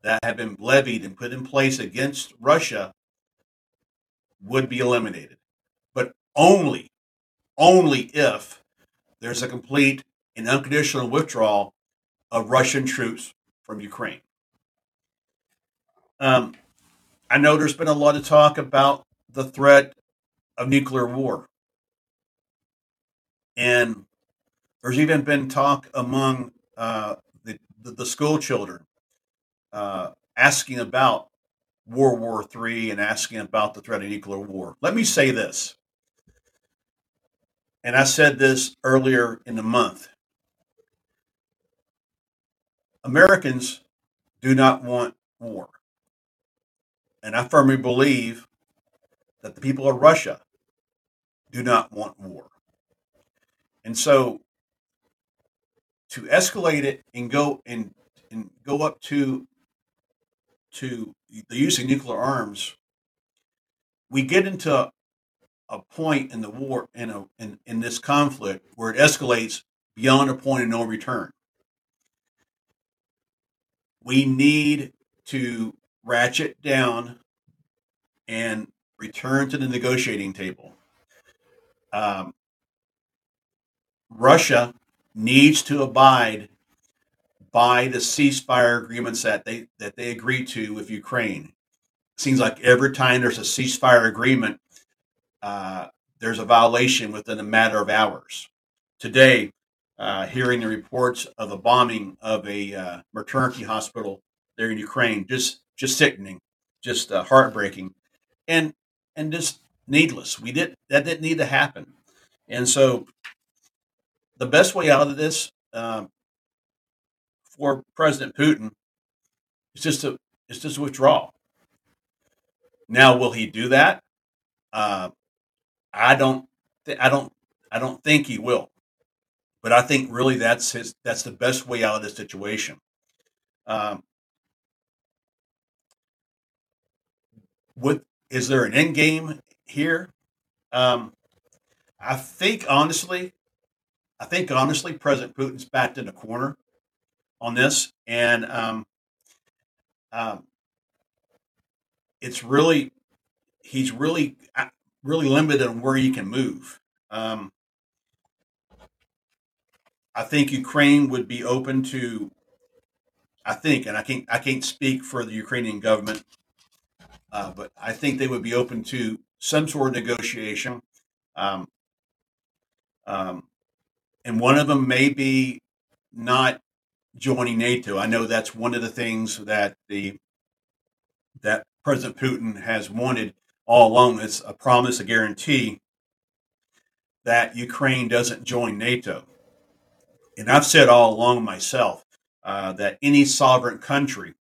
that 0.02 0.23
have 0.23 0.38
been 0.38 0.58
levied 0.60 1.04
and 1.04 1.17
put 1.17 1.34
in 1.34 1.45
place 1.45 1.80
against 1.80 2.34
Russia 2.39 2.93
would 4.43 4.69
be 4.69 4.80
eliminated. 4.80 5.38
But 5.93 6.13
only, 6.36 6.91
only 7.58 8.10
if 8.13 8.62
there's 9.19 9.43
a 9.43 9.47
complete 9.47 10.04
and 10.36 10.47
unconditional 10.47 11.10
withdrawal 11.10 11.73
of 12.32 12.50
Russian 12.50 12.86
troops 12.86 13.34
from 13.63 13.82
Ukraine. 13.82 14.21
Um, 16.19 16.56
I 17.30 17.38
know 17.38 17.58
there's 17.58 17.76
been 17.76 17.88
a 17.88 17.93
lot 17.93 18.15
of 18.15 18.26
talk 18.26 18.58
about 18.58 19.06
the 19.30 19.43
threat 19.43 19.93
of 20.58 20.69
nuclear 20.69 21.06
war. 21.06 21.45
And 23.58 24.06
there's 24.82 25.00
even 25.00 25.24
been 25.24 25.50
talk 25.50 25.89
among 25.93 26.52
uh, 26.78 27.15
the, 27.43 27.60
the, 27.82 27.91
the, 27.91 28.06
school 28.06 28.38
children 28.38 28.86
uh, 29.74 30.12
asking 30.38 30.80
about 30.80 31.30
World 31.88 32.20
War 32.20 32.46
III 32.56 32.91
and 32.91 33.02
asking 33.02 33.39
about 33.39 33.74
the 33.74 33.82
threat 33.82 34.04
of 34.04 34.10
nuclear 34.10 34.38
war. 34.38 34.78
Let 34.80 34.93
me 34.93 35.04
say 35.04 35.32
this, 35.32 35.76
and 37.84 37.96
I 37.96 38.04
said 38.04 38.38
this 38.38 38.76
earlier 38.84 39.41
in 39.46 39.56
the 39.56 39.63
month 39.63 40.10
Americans 43.08 43.80
do 44.41 44.54
not 44.54 44.84
want 44.84 45.15
war. 45.39 45.70
And 47.24 47.36
I 47.36 47.48
firmly 47.48 47.78
believe 47.78 48.48
that 49.41 49.56
the 49.56 49.62
people 49.62 49.88
of 49.89 50.02
Russia 50.02 50.41
do 51.52 51.63
not 51.63 51.91
want 51.91 52.20
war. 52.20 52.50
And 53.88 53.97
so 53.97 54.41
to 56.10 56.23
escalate 56.23 56.84
it 56.84 57.06
and 57.13 57.32
go 57.32 57.62
and, 57.65 57.95
and 58.30 58.50
go 58.65 58.82
up 58.82 59.00
to 59.04 59.47
to 60.73 61.15
the 61.47 61.56
use 61.56 61.80
of 61.80 61.86
nuclear 61.86 62.17
arms, 62.17 62.76
we 64.12 64.23
get 64.23 64.45
into 64.45 64.91
a 65.69 65.80
point 65.80 66.34
in 66.34 66.41
the 66.41 66.50
war 66.50 66.89
in 66.93 67.10
a 67.10 67.28
in, 67.39 67.60
in 67.65 67.80
this 67.80 67.97
conflict 67.97 68.67
where 68.76 68.91
it 68.91 68.97
escalates 68.97 69.63
beyond 69.95 70.30
a 70.30 70.36
point 70.36 70.63
of 70.63 70.69
no 70.69 70.84
return. 70.84 71.32
We 74.04 74.26
need 74.26 74.91
to 75.28 75.73
ratchet 76.04 76.62
down 76.62 77.19
and 78.28 78.67
return 79.00 79.47
to 79.47 79.58
the 79.58 79.69
negotiating 79.69 80.34
table. 80.34 80.73
Um, 81.93 82.34
Russia 84.10 84.74
needs 85.13 85.62
to 85.63 85.82
abide 85.82 86.50
by 87.52 87.88
the 87.88 87.98
ceasefire 87.98 88.84
agreements 88.84 89.24
that 89.24 89.46
they 89.46 89.67
that 89.80 89.96
they 89.96 90.12
agreed 90.12 90.48
to 90.50 90.74
with 90.74 90.89
Ukraine. 90.89 91.54
seems 92.17 92.39
like 92.39 92.60
every 92.62 92.93
time 92.93 93.22
there's 93.22 93.38
a 93.38 93.41
ceasefire 93.41 94.08
agreement, 94.08 94.60
uh, 95.41 95.88
there's 96.20 96.39
a 96.39 96.46
violation 96.46 97.12
within 97.12 97.39
a 97.39 97.43
matter 97.43 97.82
of 97.82 97.89
hours. 97.89 98.50
Today, 99.00 99.52
uh, 100.00 100.28
hearing 100.28 100.60
the 100.60 100.67
reports 100.67 101.26
of 101.38 101.50
the 101.50 101.58
bombing 101.58 102.17
of 102.22 102.48
a 102.48 102.74
uh, 102.74 103.02
maternity 103.13 103.63
hospital 103.63 104.22
there 104.58 104.72
in 104.72 104.78
Ukraine, 104.78 105.26
just 105.28 105.62
just 105.76 105.98
sickening, 105.98 106.39
just 106.84 107.12
uh, 107.12 107.24
heartbreaking, 107.24 107.93
and 108.48 108.74
and 109.15 109.32
just 109.32 109.60
needless. 109.88 110.39
We 110.39 110.52
did 110.52 110.76
that 110.89 111.06
didn't 111.06 111.22
need 111.22 111.38
to 111.38 111.46
happen, 111.46 111.93
and 112.48 112.67
so 112.67 113.08
the 114.38 114.45
best 114.45 114.76
way 114.76 114.89
out 114.89 115.08
of 115.08 115.17
this 115.17 115.52
um, 115.73 116.10
for 117.50 117.84
President 117.95 118.36
Putin 118.36 118.71
is 119.76 119.84
just 119.84 120.02
to 120.02 120.17
is 120.50 120.60
just 120.60 120.80
withdraw. 120.80 121.30
Now, 122.88 123.17
will 123.17 123.32
he 123.32 123.47
do 123.47 123.69
that? 123.69 124.02
Uh, 124.71 125.10
I 125.93 126.15
don't. 126.15 126.47
Th- 126.86 126.97
I 127.02 127.10
don't. 127.10 127.32
I 127.71 127.80
don't 127.80 128.04
think 128.04 128.28
he 128.28 128.38
will. 128.38 128.69
But 129.62 129.71
I 129.71 129.82
think 129.82 130.10
really 130.12 130.38
that's 130.38 130.71
his. 130.71 130.93
That's 131.04 131.23
the 131.23 131.32
best 131.32 131.67
way 131.67 131.84
out 131.84 131.95
of 131.95 132.04
this 132.04 132.15
situation. 132.15 132.78
Um, 133.65 134.04
what 137.76 138.02
is 138.30 138.47
there 138.47 138.63
an 138.63 138.73
end 138.73 138.95
game 138.95 139.39
here? 139.65 140.10
Um, 140.71 141.13
I 142.00 142.15
think 142.15 142.65
honestly, 142.69 143.34
I 144.19 144.25
think 144.25 144.51
honestly, 144.51 144.93
President 144.93 145.36
Putin's 145.36 145.65
backed 145.65 145.97
in 145.97 146.08
a 146.08 146.12
corner 146.12 146.58
on 147.39 147.53
this, 147.53 147.93
and 148.08 148.45
um, 148.45 148.86
um, 150.12 150.47
it's 152.21 152.43
really 152.43 152.91
he's 153.63 153.91
really 153.91 154.36
uh, 154.56 154.69
really 155.03 155.27
limited 155.27 155.67
on 155.67 155.82
where 155.82 155.95
he 155.95 156.12
can 156.12 156.27
move. 156.27 156.80
Um, 157.12 157.51
I 160.15 160.23
think 160.23 160.51
Ukraine 160.51 161.10
would 161.10 161.27
be 161.27 161.43
open 161.43 161.84
to. 161.84 162.32
I 163.45 163.53
think, 163.53 163.86
and 163.86 163.95
I 163.95 164.01
can't 164.01 164.25
I 164.30 164.39
can't 164.39 164.63
speak 164.63 165.03
for 165.03 165.23
the 165.23 165.32
Ukrainian 165.32 165.80
government, 165.80 166.23
uh, 167.32 167.51
but 167.51 167.71
I 167.80 167.93
think 167.93 168.17
they 168.17 168.27
would 168.27 168.43
be 168.43 168.53
open 168.53 168.84
to 168.86 169.19
some 169.39 169.67
sort 169.67 169.95
of 169.95 170.03
negotiation. 170.03 170.82
Um, 171.36 171.67
um, 173.06 173.43
and 174.27 174.41
one 174.41 174.57
of 174.57 174.67
them 174.67 174.89
may 174.89 175.07
be 175.07 175.61
not 176.13 176.59
joining 177.17 177.57
NATO. 177.57 177.97
I 177.97 178.07
know 178.07 178.25
that's 178.25 178.53
one 178.53 178.75
of 178.75 178.81
the 178.81 178.89
things 178.89 179.37
that 179.45 179.73
the 179.87 180.17
that 181.41 181.63
President 181.85 182.17
Putin 182.17 182.61
has 182.61 182.89
wanted 182.89 183.33
all 183.65 183.89
along. 183.89 184.19
It's 184.19 184.41
a 184.45 184.53
promise, 184.53 184.99
a 184.99 185.05
guarantee 185.05 185.79
that 187.23 187.55
Ukraine 187.55 188.09
doesn't 188.09 188.43
join 188.43 188.77
NATO. 188.77 189.23
And 190.37 190.51
I've 190.51 190.65
said 190.65 190.89
all 190.89 191.13
along 191.13 191.45
myself 191.45 192.03
uh, 192.43 192.73
that 192.73 192.97
any 193.01 193.23
sovereign 193.23 193.77
country 193.77 194.33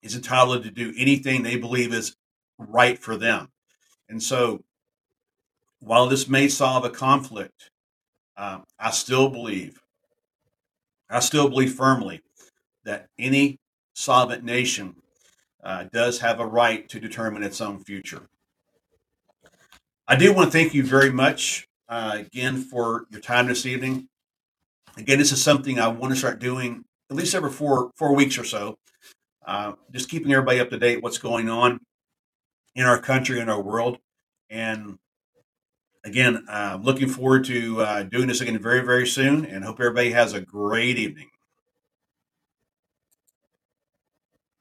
is 0.00 0.14
entitled 0.14 0.62
to 0.62 0.70
do 0.70 0.94
anything 0.96 1.42
they 1.42 1.56
believe 1.56 1.92
is 1.92 2.14
right 2.56 3.00
for 3.00 3.16
them. 3.16 3.48
And 4.08 4.22
so, 4.22 4.62
while 5.80 6.06
this 6.06 6.28
may 6.28 6.46
solve 6.46 6.84
a 6.84 6.90
conflict, 6.90 7.70
um, 8.36 8.64
I 8.78 8.90
still 8.90 9.28
believe, 9.28 9.80
I 11.08 11.20
still 11.20 11.48
believe 11.48 11.74
firmly 11.74 12.22
that 12.84 13.08
any 13.18 13.58
sovereign 13.94 14.44
nation 14.44 14.96
uh, 15.62 15.84
does 15.92 16.20
have 16.20 16.38
a 16.38 16.46
right 16.46 16.88
to 16.88 17.00
determine 17.00 17.42
its 17.42 17.60
own 17.60 17.82
future. 17.82 18.28
I 20.06 20.16
do 20.16 20.32
want 20.32 20.52
to 20.52 20.58
thank 20.58 20.74
you 20.74 20.84
very 20.84 21.10
much 21.10 21.66
uh, 21.88 22.18
again 22.20 22.58
for 22.58 23.06
your 23.10 23.20
time 23.20 23.48
this 23.48 23.66
evening. 23.66 24.08
Again, 24.96 25.18
this 25.18 25.32
is 25.32 25.42
something 25.42 25.78
I 25.78 25.88
want 25.88 26.12
to 26.12 26.18
start 26.18 26.38
doing 26.38 26.84
at 27.10 27.16
least 27.16 27.34
every 27.34 27.50
four 27.50 27.90
four 27.96 28.14
weeks 28.14 28.38
or 28.38 28.44
so. 28.44 28.78
Uh, 29.44 29.72
just 29.92 30.08
keeping 30.08 30.32
everybody 30.32 30.60
up 30.60 30.70
to 30.70 30.78
date 30.78 31.02
what's 31.02 31.18
going 31.18 31.48
on 31.48 31.80
in 32.74 32.84
our 32.84 33.00
country 33.00 33.40
and 33.40 33.50
our 33.50 33.60
world. 33.60 33.98
And 34.50 34.98
again, 36.06 36.44
uh, 36.48 36.78
looking 36.80 37.08
forward 37.08 37.44
to 37.46 37.82
uh, 37.82 38.02
doing 38.04 38.28
this 38.28 38.40
again 38.40 38.58
very, 38.58 38.80
very 38.80 39.06
soon 39.06 39.44
and 39.44 39.64
hope 39.64 39.80
everybody 39.80 40.12
has 40.12 40.32
a 40.32 40.40
great 40.40 40.98
evening. 40.98 41.28